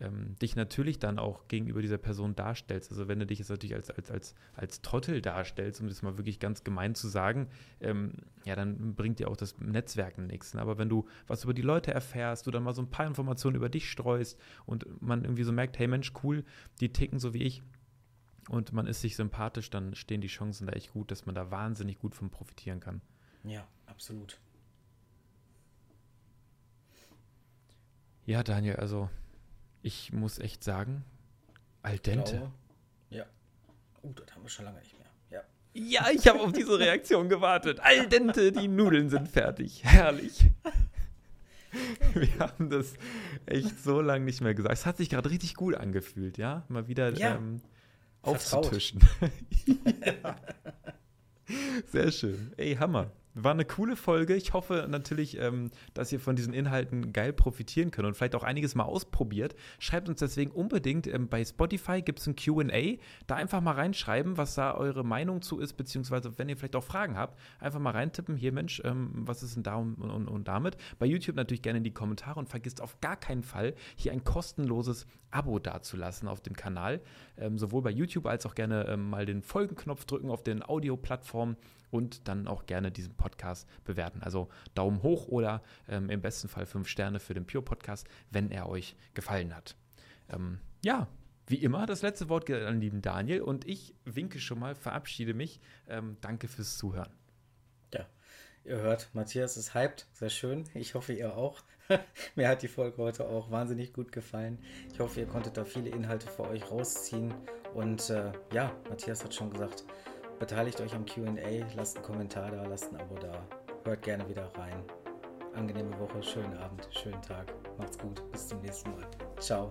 ähm, 0.00 0.36
dich 0.36 0.56
natürlich 0.56 0.98
dann 0.98 1.18
auch 1.18 1.46
gegenüber 1.48 1.80
dieser 1.80 1.98
Person 1.98 2.34
darstellst. 2.34 2.90
Also 2.90 3.08
wenn 3.08 3.18
du 3.18 3.26
dich 3.26 3.38
jetzt 3.38 3.48
natürlich 3.48 3.74
als, 3.74 3.90
als, 3.90 4.10
als, 4.10 4.34
als 4.54 4.82
Trottel 4.82 5.22
darstellst, 5.22 5.80
um 5.80 5.88
das 5.88 6.02
mal 6.02 6.18
wirklich 6.18 6.40
ganz 6.40 6.64
gemein 6.64 6.94
zu 6.94 7.08
sagen, 7.08 7.48
ähm, 7.80 8.14
ja, 8.44 8.56
dann 8.56 8.94
bringt 8.94 9.18
dir 9.18 9.28
auch 9.28 9.36
das 9.36 9.58
Netzwerken 9.58 10.26
nichts. 10.26 10.54
Ne? 10.54 10.60
Aber 10.60 10.78
wenn 10.78 10.88
du 10.88 11.06
was 11.26 11.44
über 11.44 11.54
die 11.54 11.62
Leute 11.62 11.92
erfährst, 11.92 12.46
du 12.46 12.50
dann 12.50 12.64
mal 12.64 12.74
so 12.74 12.82
ein 12.82 12.90
paar 12.90 13.06
Informationen 13.06 13.56
über 13.56 13.68
dich 13.68 13.90
streust 13.90 14.38
und 14.66 14.86
man 15.00 15.22
irgendwie 15.24 15.44
so 15.44 15.52
merkt, 15.52 15.78
hey 15.78 15.86
Mensch, 15.86 16.12
cool, 16.22 16.44
die 16.80 16.92
ticken 16.92 17.18
so 17.18 17.34
wie 17.34 17.42
ich, 17.42 17.62
und 18.48 18.72
man 18.72 18.86
ist 18.86 19.00
sich 19.00 19.16
sympathisch, 19.16 19.70
dann 19.70 19.94
stehen 19.94 20.20
die 20.20 20.28
Chancen 20.28 20.66
da 20.66 20.72
echt 20.74 20.92
gut, 20.92 21.10
dass 21.10 21.26
man 21.26 21.34
da 21.34 21.50
wahnsinnig 21.50 21.98
gut 21.98 22.14
von 22.14 22.30
profitieren 22.30 22.80
kann. 22.80 23.00
Ja, 23.42 23.66
absolut. 23.86 24.38
Ja, 28.26 28.42
Daniel, 28.42 28.76
also 28.76 29.10
ich 29.84 30.12
muss 30.12 30.38
echt 30.38 30.64
sagen, 30.64 31.04
Al 31.82 31.98
dente? 31.98 32.50
Ja. 33.10 33.24
Uh, 34.02 34.12
das 34.14 34.34
haben 34.34 34.42
wir 34.42 34.48
schon 34.48 34.64
lange 34.64 34.78
nicht 34.80 34.96
mehr. 34.98 35.06
Ja. 35.30 35.42
Ja, 35.74 36.10
ich 36.10 36.26
habe 36.26 36.40
auf 36.40 36.52
diese 36.58 36.78
Reaktion 36.78 37.28
gewartet. 37.28 37.80
Al 37.80 38.08
dente, 38.08 38.50
die 38.52 38.68
Nudeln 38.68 39.10
sind 39.10 39.28
fertig. 39.28 39.84
Herrlich. 39.84 40.40
Wir 42.14 42.38
haben 42.38 42.70
das 42.70 42.94
echt 43.46 43.82
so 43.82 44.00
lange 44.00 44.24
nicht 44.24 44.40
mehr 44.40 44.54
gesagt. 44.54 44.72
Es 44.74 44.86
hat 44.86 44.96
sich 44.96 45.10
gerade 45.10 45.28
richtig 45.28 45.54
gut 45.56 45.74
angefühlt, 45.74 46.38
ja? 46.38 46.64
Mal 46.68 46.86
wieder 46.86 47.12
Ja. 47.18 47.34
ähm, 47.34 47.60
aufzutischen. 48.22 49.00
ja. 49.66 50.36
Sehr 51.90 52.12
schön. 52.12 52.52
Ey, 52.56 52.76
Hammer. 52.76 53.10
War 53.36 53.50
eine 53.50 53.64
coole 53.64 53.96
Folge. 53.96 54.36
Ich 54.36 54.52
hoffe 54.52 54.86
natürlich, 54.88 55.38
ähm, 55.40 55.72
dass 55.92 56.12
ihr 56.12 56.20
von 56.20 56.36
diesen 56.36 56.54
Inhalten 56.54 57.12
geil 57.12 57.32
profitieren 57.32 57.90
könnt 57.90 58.06
und 58.06 58.14
vielleicht 58.14 58.36
auch 58.36 58.44
einiges 58.44 58.76
mal 58.76 58.84
ausprobiert. 58.84 59.56
Schreibt 59.80 60.08
uns 60.08 60.20
deswegen 60.20 60.52
unbedingt 60.52 61.08
ähm, 61.08 61.26
bei 61.28 61.44
Spotify 61.44 62.00
gibt 62.00 62.20
es 62.20 62.28
ein 62.28 62.36
QA. 62.36 62.98
Da 63.26 63.34
einfach 63.34 63.60
mal 63.60 63.72
reinschreiben, 63.72 64.36
was 64.36 64.54
da 64.54 64.74
eure 64.74 65.04
Meinung 65.04 65.42
zu 65.42 65.58
ist, 65.58 65.72
beziehungsweise 65.72 66.38
wenn 66.38 66.48
ihr 66.48 66.56
vielleicht 66.56 66.76
auch 66.76 66.84
Fragen 66.84 67.16
habt, 67.16 67.36
einfach 67.58 67.80
mal 67.80 67.90
reintippen. 67.90 68.36
Hier, 68.36 68.52
Mensch, 68.52 68.80
ähm, 68.84 69.10
was 69.14 69.42
ist 69.42 69.56
denn 69.56 69.64
da 69.64 69.74
und, 69.74 69.96
und, 69.96 70.28
und 70.28 70.46
damit? 70.46 70.76
Bei 71.00 71.06
YouTube 71.06 71.34
natürlich 71.34 71.62
gerne 71.62 71.78
in 71.78 71.84
die 71.84 71.92
Kommentare 71.92 72.38
und 72.38 72.48
vergisst 72.48 72.80
auf 72.80 73.00
gar 73.00 73.16
keinen 73.16 73.42
Fall, 73.42 73.74
hier 73.96 74.12
ein 74.12 74.22
kostenloses 74.22 75.08
Abo 75.32 75.58
dazulassen 75.58 76.28
auf 76.28 76.40
dem 76.40 76.54
Kanal. 76.54 77.00
Ähm, 77.36 77.58
sowohl 77.58 77.82
bei 77.82 77.90
YouTube 77.90 78.26
als 78.26 78.46
auch 78.46 78.54
gerne 78.54 78.86
ähm, 78.86 79.10
mal 79.10 79.26
den 79.26 79.42
Folgenknopf 79.42 80.04
drücken 80.04 80.30
auf 80.30 80.44
den 80.44 80.62
Audioplattformen 80.62 81.56
und 81.94 82.26
dann 82.26 82.48
auch 82.48 82.66
gerne 82.66 82.90
diesen 82.90 83.14
Podcast 83.14 83.68
bewerten. 83.84 84.20
Also 84.20 84.48
Daumen 84.74 85.04
hoch 85.04 85.28
oder 85.28 85.62
ähm, 85.88 86.10
im 86.10 86.20
besten 86.20 86.48
Fall 86.48 86.66
fünf 86.66 86.88
Sterne 86.88 87.20
für 87.20 87.34
den 87.34 87.46
Pure 87.46 87.62
Podcast, 87.62 88.08
wenn 88.32 88.50
er 88.50 88.68
euch 88.68 88.96
gefallen 89.14 89.54
hat. 89.54 89.76
Ähm, 90.28 90.58
ja, 90.84 91.06
wie 91.46 91.62
immer, 91.62 91.86
das 91.86 92.02
letzte 92.02 92.28
Wort 92.28 92.46
geht 92.46 92.56
an 92.62 92.74
den 92.74 92.80
lieben 92.80 93.00
Daniel 93.00 93.42
und 93.42 93.68
ich 93.68 93.94
winke 94.04 94.40
schon 94.40 94.58
mal, 94.58 94.74
verabschiede 94.74 95.34
mich. 95.34 95.60
Ähm, 95.86 96.16
danke 96.20 96.48
fürs 96.48 96.76
Zuhören. 96.78 97.12
Ja. 97.92 98.06
Ihr 98.64 98.78
hört, 98.78 99.10
Matthias 99.12 99.56
ist 99.56 99.74
hyped. 99.74 100.08
Sehr 100.14 100.30
schön. 100.30 100.64
Ich 100.74 100.94
hoffe, 100.94 101.12
ihr 101.12 101.36
auch. 101.36 101.62
Mir 102.34 102.48
hat 102.48 102.62
die 102.62 102.68
Folge 102.68 102.96
heute 102.96 103.28
auch 103.28 103.52
wahnsinnig 103.52 103.92
gut 103.92 104.10
gefallen. 104.10 104.58
Ich 104.92 104.98
hoffe, 104.98 105.20
ihr 105.20 105.26
konntet 105.26 105.56
da 105.56 105.64
viele 105.64 105.90
Inhalte 105.90 106.26
für 106.26 106.48
euch 106.48 106.68
rausziehen. 106.68 107.32
Und 107.72 108.10
äh, 108.10 108.32
ja, 108.52 108.74
Matthias 108.88 109.22
hat 109.22 109.32
schon 109.32 109.50
gesagt, 109.50 109.84
beteiligt 110.38 110.80
euch 110.80 110.94
am 110.94 111.04
QA, 111.04 111.32
lasst 111.76 111.96
einen 111.96 112.04
Kommentar 112.04 112.50
da, 112.50 112.64
lasst 112.64 112.92
ein 112.92 113.00
Abo 113.00 113.16
da. 113.16 113.46
Hört 113.84 114.02
gerne 114.02 114.28
wieder 114.28 114.50
rein. 114.56 114.82
Angenehme 115.54 115.98
Woche, 115.98 116.22
schönen 116.22 116.56
Abend, 116.58 116.88
schönen 116.90 117.22
Tag. 117.22 117.52
Macht's 117.78 117.98
gut. 117.98 118.22
Bis 118.32 118.48
zum 118.48 118.60
nächsten 118.60 118.90
Mal. 118.90 119.06
Ciao. 119.38 119.70